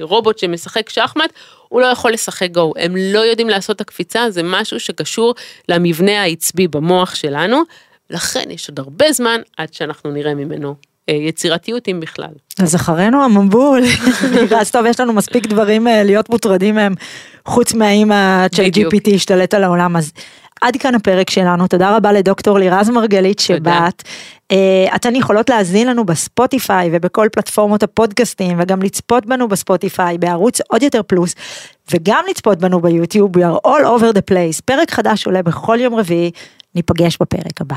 רובוט 0.00 0.38
שמשחק 0.38 0.88
שחמט, 0.88 1.32
הוא 1.68 1.80
לא 1.80 1.86
יכול 1.86 2.12
לשחק 2.12 2.50
גו. 2.50 2.72
הם 2.76 2.96
לא 2.96 3.18
יודעים 3.18 3.48
לעשות 3.48 3.76
את 3.76 3.80
הקפיצה, 3.80 4.30
זה 4.30 4.42
משהו 4.42 4.80
שקשור 4.80 5.34
למבנה 5.68 6.22
העצבי 6.22 6.68
במוח 6.68 7.14
שלנו, 7.14 7.62
לכן 8.10 8.50
יש 8.50 8.68
עוד 8.68 8.78
הרבה 8.78 9.12
זמן 9.12 9.40
עד 9.56 9.74
שאנחנו 9.74 10.10
נראה 10.10 10.34
ממנו 10.34 10.74
יצירתיות 11.08 11.88
אם 11.88 12.00
בכלל. 12.00 12.28
אז 12.58 12.74
אחרינו 12.74 13.24
המבול, 13.24 13.82
אז 14.60 14.70
טוב 14.70 14.86
יש 14.86 15.00
לנו 15.00 15.12
מספיק 15.12 15.46
דברים 15.46 15.88
אה, 15.88 16.02
להיות 16.02 16.30
מוטרדים 16.30 16.74
מהם, 16.74 16.94
חוץ 17.46 17.74
מהאם 17.74 18.12
ה-chat 18.12 18.76
GPT 18.76 19.14
השתלט 19.14 19.54
על 19.54 19.64
העולם, 19.64 19.96
אז 19.96 20.12
עד 20.60 20.76
כאן 20.76 20.94
הפרק 20.94 21.30
שלנו, 21.30 21.66
תודה 21.66 21.96
רבה 21.96 22.12
לדוקטור 22.12 22.58
לירז 22.58 22.90
מרגלית 22.90 23.38
שבאת. 23.38 24.02
Uh, 24.52 24.96
אתן 24.96 25.14
יכולות 25.16 25.50
להאזין 25.50 25.88
לנו 25.88 26.04
בספוטיפיי 26.04 26.90
ובכל 26.92 27.28
פלטפורמות 27.32 27.82
הפודקאסטים 27.82 28.60
וגם 28.60 28.82
לצפות 28.82 29.26
בנו 29.26 29.48
בספוטיפיי 29.48 30.18
בערוץ 30.18 30.60
עוד 30.60 30.82
יותר 30.82 31.02
פלוס 31.02 31.34
וגם 31.92 32.24
לצפות 32.30 32.58
בנו 32.58 32.80
ביוטיוב, 32.80 33.36
we 33.36 33.40
are 33.40 33.66
all 33.66 33.84
over 33.84 34.16
the 34.16 34.32
place. 34.32 34.60
פרק 34.64 34.90
חדש 34.90 35.26
עולה 35.26 35.42
בכל 35.42 35.78
יום 35.80 35.94
רביעי, 35.94 36.30
ניפגש 36.74 37.18
בפרק 37.20 37.60
הבא. 37.60 37.76